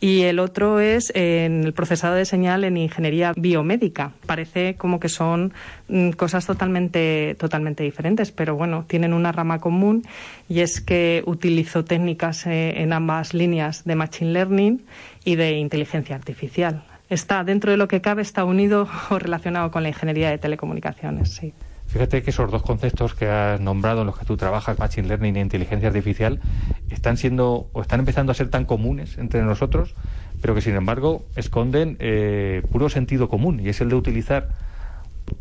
[0.00, 4.12] y el otro es en el procesado de señal en ingeniería biomédica.
[4.26, 5.52] Parece como que son
[5.88, 10.04] mm, cosas totalmente, totalmente diferentes, pero bueno, tienen una rama común
[10.48, 14.82] y es que utilizó técnicas eh, en ambas líneas de Machine Learning
[15.24, 16.84] y de inteligencia artificial.
[17.08, 21.30] Está dentro de lo que cabe, está unido o relacionado con la ingeniería de telecomunicaciones,
[21.30, 21.52] sí.
[21.86, 25.36] Fíjate que esos dos conceptos que has nombrado en los que tú trabajas, Machine Learning
[25.36, 26.40] e inteligencia artificial,
[26.88, 29.94] están siendo o están empezando a ser tan comunes entre nosotros,
[30.40, 34.48] pero que sin embargo esconden eh, puro sentido común y es el de utilizar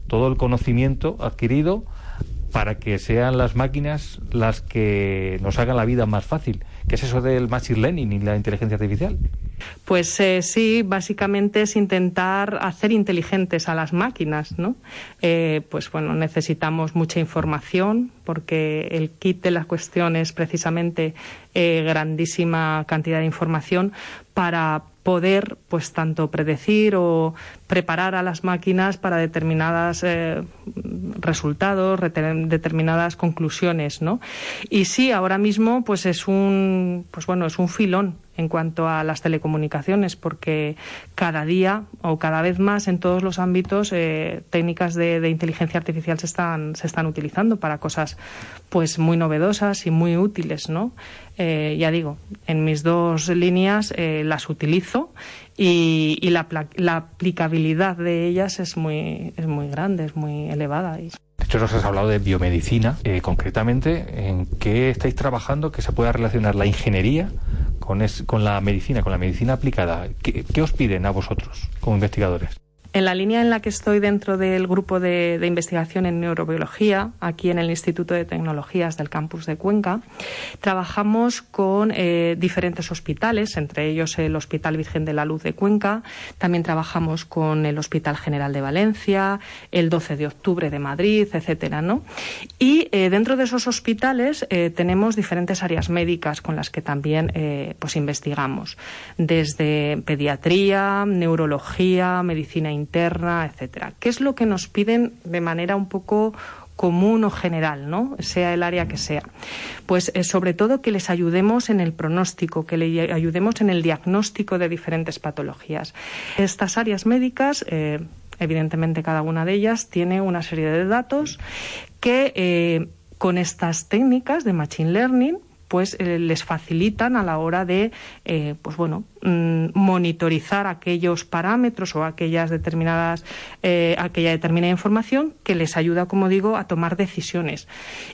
[0.07, 1.85] todo el conocimiento adquirido
[2.51, 6.63] para que sean las máquinas las que nos hagan la vida más fácil.
[6.87, 9.17] ¿Qué es eso del Machine Learning y la inteligencia artificial?
[9.85, 14.75] Pues eh, sí, básicamente es intentar hacer inteligentes a las máquinas, ¿no?
[15.21, 21.13] Eh, pues bueno, necesitamos mucha información porque el kit de la cuestión es precisamente
[21.53, 23.93] eh, grandísima cantidad de información
[24.33, 27.33] para poder pues tanto predecir o
[27.71, 30.43] preparar a las máquinas para determinados eh,
[31.21, 34.19] resultados, determinadas conclusiones, ¿no?
[34.69, 39.05] Y sí, ahora mismo pues es un pues bueno, es un filón en cuanto a
[39.05, 40.75] las telecomunicaciones, porque
[41.15, 46.19] cada día o cada vez más en todos los ámbitos eh, técnicas de, inteligencia artificial
[46.19, 48.17] se están, se están utilizando para cosas
[48.67, 50.91] pues muy novedosas y muy útiles, ¿no?
[51.37, 52.17] Eh, ya digo,
[52.47, 55.13] en mis dos líneas las utilizo
[55.63, 56.47] y, la,
[56.95, 60.97] aplicabilidad de ellas es muy, es muy grande, es muy elevada.
[60.97, 61.11] De
[61.43, 62.97] hecho, nos has hablado de biomedicina.
[63.21, 67.29] concretamente, ¿en qué estáis trabajando que se pueda relacionar la ingeniería
[67.79, 70.07] con, es, con la medicina, con la medicina aplicada.
[70.23, 72.59] ¿Qué, ¿Qué os piden a vosotros como investigadores?
[72.93, 77.49] En la línea en la que estoy dentro del grupo de, investigación en neurobiología, aquí
[77.49, 80.01] en el Instituto de Tecnologías del campus de Cuenca,
[80.59, 86.03] trabajamos con eh, diferentes hospitales, entre ellos el Hospital Virgen de la Luz de Cuenca,
[86.37, 89.39] también trabajamos con el Hospital General de Valencia,
[89.71, 92.03] el 12 de octubre de Madrid, etcétera, ¿no?
[92.59, 97.31] Y eh, dentro de esos hospitales eh, tenemos diferentes áreas médicas con las que también
[97.79, 98.77] pues investigamos,
[99.17, 103.93] desde pediatría, neurología, medicina interna, etcétera.
[103.99, 106.33] ¿Qué es lo que nos piden de manera un poco
[106.81, 108.15] común o general, ¿no?
[108.17, 109.21] Sea el área que sea.
[109.85, 113.83] Pues eh, sobre todo que les ayudemos en el pronóstico, que le ayudemos en el
[113.83, 115.93] diagnóstico de diferentes patologías.
[116.39, 117.99] Estas áreas médicas, eh,
[118.39, 121.39] evidentemente cada una de ellas tiene una serie de datos
[121.99, 122.87] que eh,
[123.19, 125.37] con estas técnicas de Machine Learning
[125.71, 127.93] pues eh, les facilitan a la hora de
[128.25, 133.23] eh, pues bueno mm, monitorizar aquellos parámetros o aquellas determinadas
[133.63, 137.69] eh, aquella determinada información que les ayuda como digo a tomar decisiones.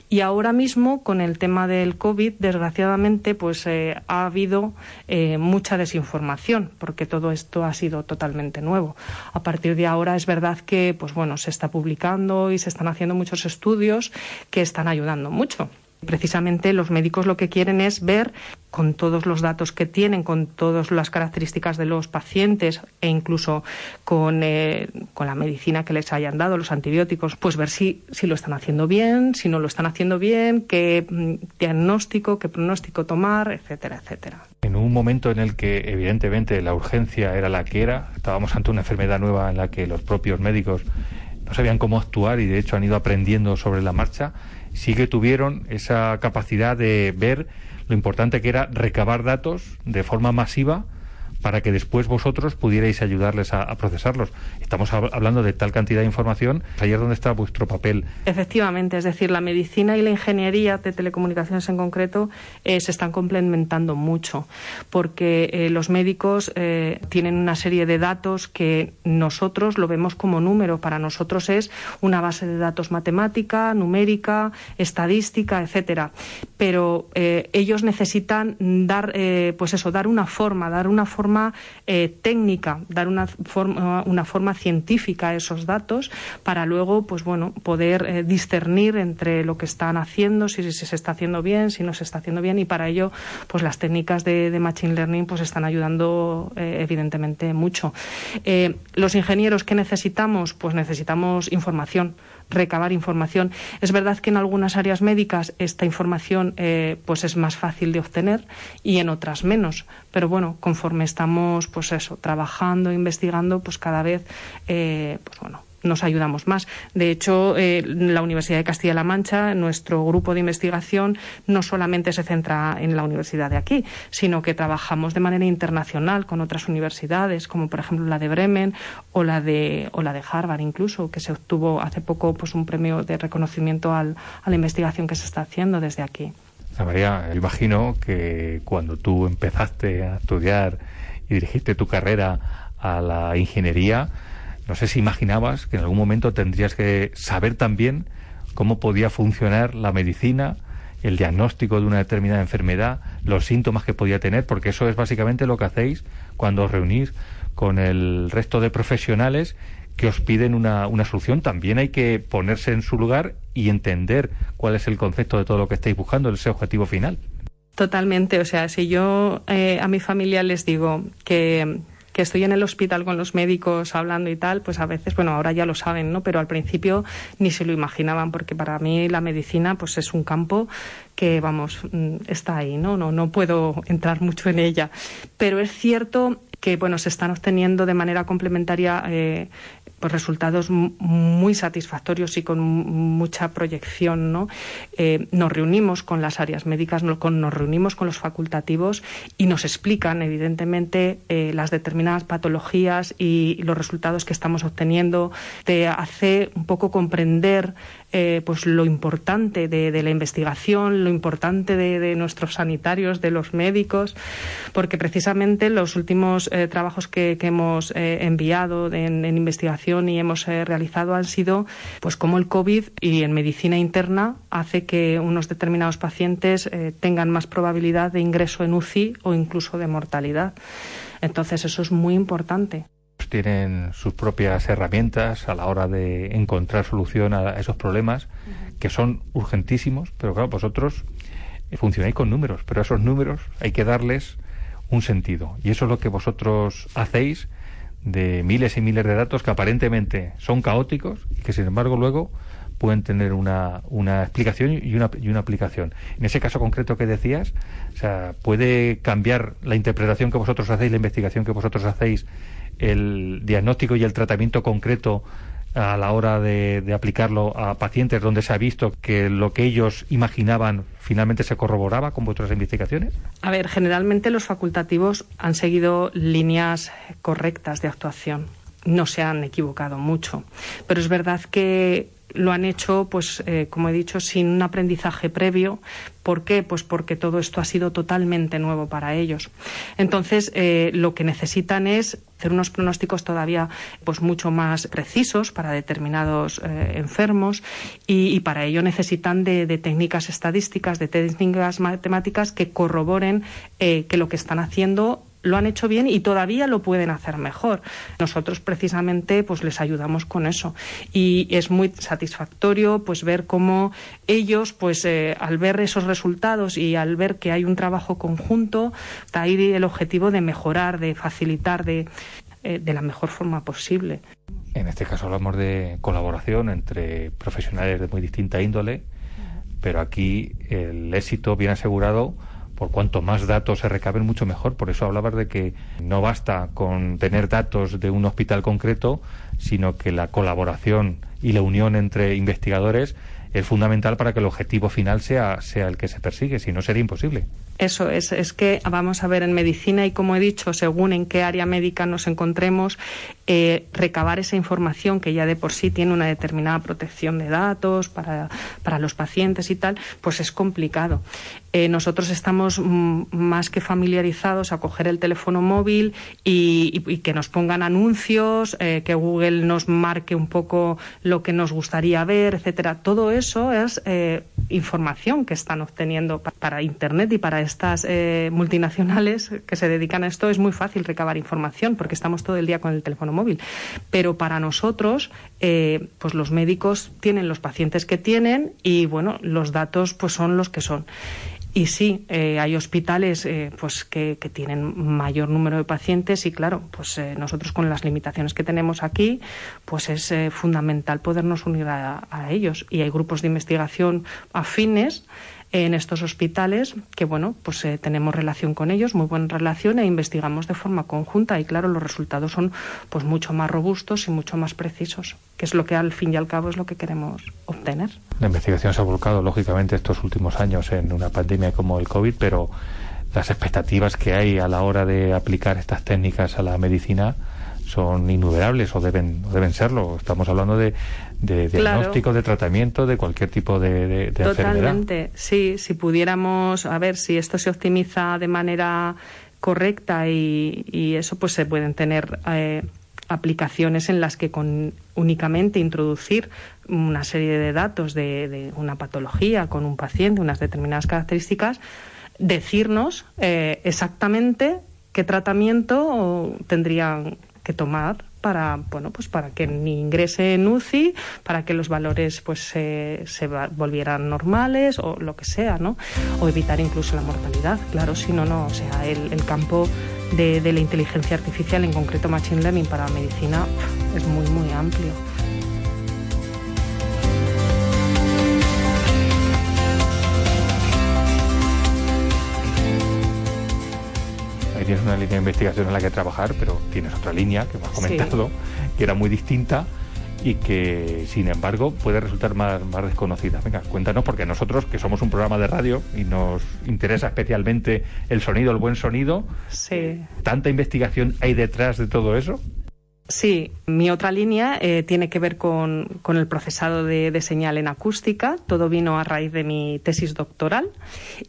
[0.08, 4.72] Y ahora mismo con el tema del covid desgraciadamente pues ha habido
[5.38, 8.94] mucha desinformación porque todo esto ha sido totalmente nuevo.
[9.32, 12.86] A partir de ahora es verdad que pues bueno se está publicando y se están
[12.86, 14.12] haciendo muchos estudios
[14.50, 15.68] que están ayudando mucho
[16.06, 18.32] Precisamente los médicos lo que quieren es ver
[18.70, 23.64] con todos los datos que tienen, con todas las características de los pacientes e incluso
[24.04, 28.26] con, eh, con, la medicina que les hayan dado, los antibióticos, pues ver si, si
[28.26, 33.06] lo están haciendo bien, si no lo están haciendo bien, qué mm, diagnóstico, qué pronóstico
[33.06, 34.44] tomar, etcétera, etcétera.
[34.62, 38.70] En un momento en el que evidentemente la urgencia era la que era, estábamos ante
[38.70, 40.82] una enfermedad nueva en la que los propios médicos
[41.46, 44.34] no sabían cómo actuar y de hecho han ido aprendiendo sobre la marcha,
[44.78, 47.48] sí que tuvieron esa capacidad de ver
[47.88, 50.84] lo importante que era recabar datos de forma masiva
[51.42, 54.30] para que después vosotros pudierais ayudarles a, procesarlos.
[54.60, 56.62] Estamos hablando de tal cantidad de información.
[56.80, 58.04] Ayer, ¿dónde está vuestro papel?
[58.26, 62.28] Efectivamente, es decir, la medicina y la ingeniería de telecomunicaciones en concreto
[62.64, 64.46] eh, se están complementando mucho,
[64.90, 70.40] porque eh, los médicos eh, tienen una serie de datos que nosotros lo vemos como
[70.40, 70.80] número.
[70.80, 71.70] Para nosotros es
[72.00, 76.10] una base de datos matemática, numérica, estadística, etcétera.
[76.56, 79.12] Pero ellos necesitan dar,
[79.56, 81.27] pues eso, dar una forma, dar una forma
[81.86, 86.10] eh, técnica, dar una forma, una forma científica a esos datos
[86.42, 91.12] para luego, pues bueno, poder eh, discernir entre lo que están haciendo, si, se está
[91.12, 93.12] haciendo bien, si no se está haciendo bien y para ello,
[93.46, 97.92] pues las técnicas de, machine learning pues están ayudando eh, evidentemente mucho.
[98.94, 102.16] los ingenieros que necesitamos, pues necesitamos información
[102.50, 103.52] recabar información.
[103.80, 108.00] Es verdad que en algunas áreas médicas esta información eh, pues es más fácil de
[108.00, 108.46] obtener
[108.82, 109.86] y en otras menos.
[110.10, 114.24] Pero bueno, conforme estamos pues eso, trabajando, investigando, pues cada vez
[114.66, 116.66] eh, pues bueno, nos ayudamos más.
[116.94, 122.22] De hecho, eh, la Universidad de Castilla-La Mancha, nuestro grupo de investigación, no solamente se
[122.22, 127.48] centra en la universidad de aquí, sino que trabajamos de manera internacional con otras universidades,
[127.48, 128.74] como por ejemplo la de Bremen
[129.12, 129.90] o la de,
[130.30, 135.06] Harvard incluso, que se obtuvo hace poco pues, un premio de reconocimiento a la investigación
[135.06, 136.32] que se está haciendo desde aquí.
[136.84, 140.78] María, imagino que cuando tú empezaste a estudiar
[141.28, 142.38] y dirigiste tu carrera
[142.78, 144.08] a la ingeniería,
[144.68, 148.06] no sé si imaginabas que en algún momento tendrías que saber también
[148.54, 150.56] cómo podía funcionar la medicina,
[151.02, 155.46] el diagnóstico de una determinada enfermedad, los síntomas que podía tener, porque eso es básicamente
[155.46, 156.04] lo que hacéis
[156.36, 157.14] cuando os reunís
[157.54, 159.56] con el resto de profesionales
[159.96, 161.40] que os piden una, una solución.
[161.40, 165.58] También hay que ponerse en su lugar y entender cuál es el concepto de todo
[165.58, 167.18] lo que estáis buscando, ese objetivo final.
[167.74, 168.38] Totalmente.
[168.38, 171.80] O sea, si yo eh, a mi familia les digo que
[172.18, 175.30] que estoy en el hospital con los médicos hablando y tal, pues a veces, bueno,
[175.30, 176.24] ahora ya lo saben, ¿no?
[176.24, 177.04] Pero al principio
[177.38, 180.66] ni se lo imaginaban, porque para mí la medicina, pues es un campo
[181.18, 182.96] que, vamos, mm, está ahí, ¿no?
[182.96, 184.92] No, no puedo entrar mucho en ella.
[185.36, 189.48] Pero es cierto que bueno se están obteniendo de manera complementaria eh,
[190.00, 194.30] pues resultados muy satisfactorios y con mucha proyección.
[194.32, 194.46] ¿no?
[194.96, 197.18] Eh, nos reunimos con las áreas médicas, nos
[197.52, 199.02] reunimos con los facultativos
[199.38, 205.32] y nos explican, evidentemente, eh, las determinadas patologías y los resultados que estamos obteniendo.
[205.64, 207.74] Te hace un poco comprender
[208.44, 214.14] pues lo importante de, la investigación, lo importante de, nuestros sanitarios, de los médicos,
[214.72, 221.14] porque precisamente los últimos eh, trabajos que, hemos eh, enviado en, investigación y hemos realizado
[221.14, 221.66] han sido
[222.00, 226.68] pues cómo el COVID y en medicina interna hace que unos determinados pacientes
[227.00, 230.52] tengan más probabilidad de ingreso en UCI o incluso de mortalidad.
[231.20, 232.84] Entonces eso es muy importante.
[233.28, 238.26] Tienen sus propias herramientas a la hora de encontrar solución a esos problemas
[238.78, 241.04] que son urgentísimos, pero claro, vosotros
[241.76, 244.38] funcionáis con números, pero a esos números hay que darles
[244.90, 245.56] un sentido.
[245.62, 247.48] Y eso es lo que vosotros hacéis
[248.02, 252.30] de miles y miles de datos que aparentemente son caóticos y que sin embargo luego
[252.78, 255.94] pueden tener una, una explicación y una, y una aplicación.
[256.16, 257.52] En ese caso concreto que decías,
[257.92, 262.24] o sea, puede cambiar la interpretación que vosotros hacéis, la investigación que vosotros hacéis
[262.78, 265.24] el diagnóstico y el tratamiento concreto
[265.74, 270.06] a la hora de, aplicarlo a pacientes donde se ha visto que lo que ellos
[270.10, 273.14] imaginaban finalmente se corroboraba con vuestras investigaciones?
[273.42, 276.92] A ver, generalmente los facultativos han seguido líneas
[277.22, 278.46] correctas de actuación.
[278.84, 280.44] No se han equivocado mucho.
[280.86, 285.30] Pero es verdad que lo han hecho, pues, eh, como he dicho, sin un aprendizaje
[285.30, 285.78] previo.
[286.22, 286.62] ¿Por qué?
[286.62, 289.50] Pues porque todo esto ha sido totalmente nuevo para ellos.
[289.96, 293.68] Entonces, eh, lo que necesitan es hacer unos pronósticos todavía
[294.04, 297.62] pues mucho más precisos para determinados eh, enfermos
[298.06, 303.42] y, para ello necesitan de, técnicas estadísticas, de técnicas matemáticas que corroboren
[303.78, 307.82] que lo que están haciendo lo han hecho bien y todavía lo pueden hacer mejor.
[308.18, 310.74] Nosotros precisamente pues les ayudamos con eso
[311.12, 313.92] y es muy satisfactorio pues ver cómo
[314.26, 318.92] ellos pues eh, al ver esos resultados y al ver que hay un trabajo conjunto,
[319.24, 322.06] está ahí el objetivo de mejorar, de facilitar de,
[322.62, 324.20] eh, de la mejor forma posible.
[324.74, 329.02] En este caso hablamos de colaboración entre profesionales de muy distinta índole,
[329.80, 332.34] pero aquí el éxito bien asegurado
[332.78, 334.74] por cuanto más datos se recaben, mucho mejor.
[334.74, 339.20] Por eso hablabas de que no basta con tener datos de un hospital concreto,
[339.58, 343.16] sino que la colaboración y la unión entre investigadores
[343.52, 346.80] es fundamental para que el objetivo final sea, sea el que se persigue, si no
[346.80, 347.46] sería imposible.
[347.78, 351.26] Eso es, es que vamos a ver en medicina y como he dicho, según en
[351.26, 352.98] qué área médica nos encontremos,
[353.46, 358.08] eh, recabar esa información que ya de por sí tiene una determinada protección de datos
[358.08, 358.48] para,
[358.82, 361.22] para los pacientes y tal, pues es complicado.
[361.72, 366.14] Eh, nosotros estamos mm, más que familiarizados a coger el teléfono móvil
[366.44, 371.72] y, que nos pongan anuncios, eh, que Google nos marque un poco lo que nos
[371.72, 373.02] gustaría ver, etcétera.
[373.02, 374.00] Todo eso es
[374.68, 380.26] información que están obteniendo para Internet y para estas eh, multinacionales que se dedican a
[380.26, 383.60] esto es muy fácil recabar información porque estamos todo el día con el teléfono móvil.
[384.10, 389.72] Pero para nosotros, eh, pues los médicos tienen los pacientes que tienen y bueno, los
[389.72, 391.06] datos pues son los que son.
[391.74, 393.46] Y sí, eh, hay hospitales
[393.78, 398.64] pues que, tienen mayor número de pacientes y claro, pues nosotros con las limitaciones que
[398.64, 399.40] tenemos aquí,
[399.84, 402.86] pues es fundamental podernos unir a, a, ellos.
[402.90, 405.26] Y hay grupos de investigación afines
[405.72, 410.06] en estos hospitales que bueno pues eh, tenemos relación con ellos muy buena relación e
[410.06, 412.72] investigamos de forma conjunta y claro los resultados son
[413.10, 416.36] pues mucho más robustos y mucho más precisos que es lo que al fin y
[416.36, 418.10] al cabo es lo que queremos obtener
[418.40, 422.34] la investigación se ha volcado lógicamente estos últimos años en una pandemia como el covid
[422.38, 422.70] pero
[423.34, 427.36] las expectativas que hay a la hora de aplicar estas técnicas a la medicina
[427.88, 430.16] son innumerables o deben, deben serlo.
[430.16, 430.94] Estamos hablando de,
[431.40, 435.76] de diagnóstico, de tratamiento, de cualquier tipo de, de, Totalmente, sí.
[435.78, 439.14] Si pudiéramos, a ver, si esto se optimiza de manera
[439.60, 442.82] correcta y, y eso, pues se pueden tener eh,
[443.28, 446.48] aplicaciones en las que con únicamente introducir
[446.88, 451.80] una serie de datos de, de, una patología con un paciente, unas determinadas características,
[452.38, 454.78] decirnos eh, exactamente
[455.12, 461.66] qué tratamiento tendrían que tomar para bueno pues para que ni ingrese en UCI para
[461.66, 465.98] que los valores pues se, se volvieran normales o lo que sea no
[466.40, 467.78] o evitar incluso la mortalidad.
[467.92, 469.86] Claro si no no o sea el, el campo
[470.34, 473.66] de, de la inteligencia artificial en concreto machine learning para medicina
[474.16, 475.12] es muy muy amplio
[484.88, 487.84] tienes una línea de investigación en la que trabajar, pero tienes otra línea que me
[487.84, 488.48] has comentado,
[488.96, 489.84] que era muy distinta
[490.42, 493.60] y que, sin embargo, puede resultar más, más desconocida.
[493.62, 498.40] Venga, cuéntanos, porque nosotros, que somos un programa de radio y nos interesa especialmente el
[498.40, 500.22] sonido, el buen sonido, sí.
[500.42, 502.58] ¿tanta investigación hay detrás de todo eso?
[503.28, 507.76] Sí, mi otra línea eh, tiene que ver con, con el procesado de, de, señal
[507.76, 508.56] en acústica.
[508.66, 510.92] Todo vino a raíz de mi tesis doctoral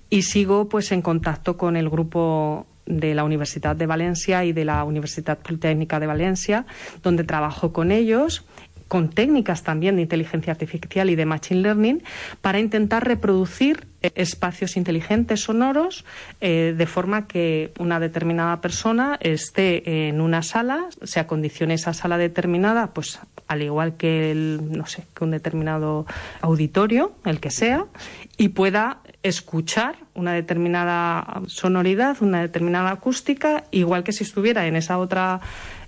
[0.09, 4.65] y sigo pues en contacto con el grupo de la Universidad de Valencia y de
[4.65, 6.65] la Universidad Politécnica de Valencia,
[7.01, 8.45] donde trabajo con ellos
[8.89, 12.03] con técnicas también de inteligencia artificial y de machine learning
[12.41, 16.05] para intentar reproducir eh, espacios inteligentes sonoros
[16.41, 22.17] eh, de forma que una determinada persona esté en una sala, se acondicione esa sala
[22.17, 26.07] determinada, pues al igual que el, no sé, que un determinado
[26.41, 27.85] auditorio, el que sea,
[28.37, 34.97] y pueda escuchar una determinada sonoridad, una determinada acústica, igual que si estuviera en esa
[34.97, 35.41] otra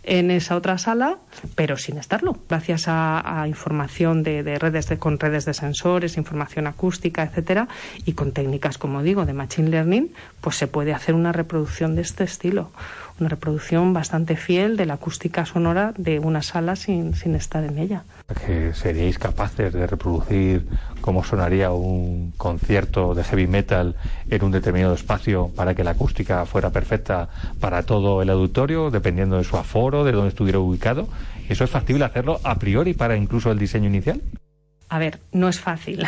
[0.04, 1.18] en esa otra sala,
[1.56, 7.68] pero sin estarlo, gracias a, información de, redes con redes de sensores, información acústica, etcétera,
[8.06, 10.12] y con técnicas, como digo, de machine learning,
[10.42, 12.72] pues se puede hacer una reproducción de este estilo
[13.22, 18.04] una reproducción bastante fiel de la acústica sonora de una sala sin, estar en ella.
[18.46, 20.66] ¿Que ¿Seríais capaces de reproducir
[21.02, 23.96] cómo sonaría un concierto de heavy metal
[24.30, 29.38] en un determinado espacio para que la acústica fuera perfecta para todo el auditorio, dependiendo
[29.38, 31.08] de su aforo, de dónde estuviera ubicado?
[31.48, 34.22] ¿Eso es factible hacerlo a priori para incluso el diseño inicial?
[34.92, 36.06] A ver, no es fácil.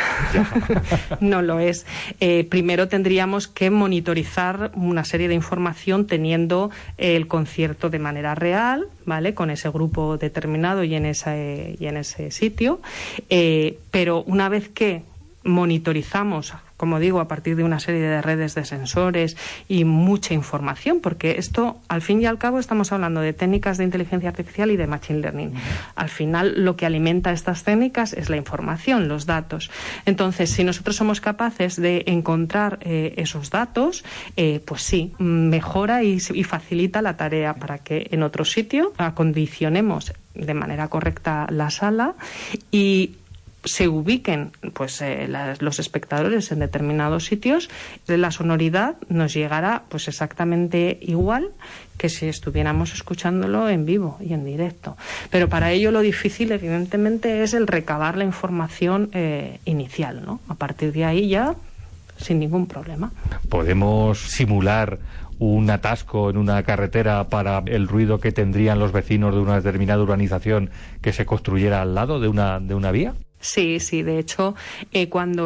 [1.21, 1.85] no lo es.
[2.19, 8.87] Eh, primero tendríamos que monitorizar una serie de información teniendo el concierto de manera real,
[9.05, 9.33] ¿vale?
[9.33, 12.81] Con ese grupo determinado y en ese, y en ese sitio.
[13.29, 15.03] Eh, pero una vez que
[15.45, 20.99] monitorizamos como digo, a partir de una serie de redes de sensores y mucha información,
[20.99, 24.77] porque esto, al fin y al cabo, estamos hablando de técnicas de inteligencia artificial y
[24.77, 25.53] de machine learning.
[25.95, 29.71] Al final, lo que alimenta estas técnicas es la información, los datos.
[30.05, 34.03] Entonces, si nosotros somos capaces de encontrar eh, esos datos,
[34.35, 40.13] eh, pues sí, mejora y, y facilita la tarea para que en otro sitio acondicionemos
[40.33, 42.15] de manera correcta la sala
[42.71, 43.17] y
[43.65, 45.27] se ubiquen pues eh,
[45.59, 47.69] los espectadores en determinados sitios
[48.07, 51.49] la sonoridad nos llegará pues exactamente igual
[51.97, 54.97] que si estuviéramos escuchándolo en vivo y en directo.
[55.29, 60.55] Pero para ello lo difícil evidentemente es el recabar la información eh, inicial no a
[60.55, 61.55] partir de ahí ya
[62.17, 63.11] sin ningún problema.
[63.49, 64.99] Podemos simular
[65.39, 70.01] un atasco en una carretera para el ruido que tendrían los vecinos de una determinada
[70.01, 70.69] urbanización
[71.01, 73.13] que se construyera al lado de una, de una vía?
[73.43, 74.55] Sí, sí, de hecho,
[74.93, 75.41] eh, cuando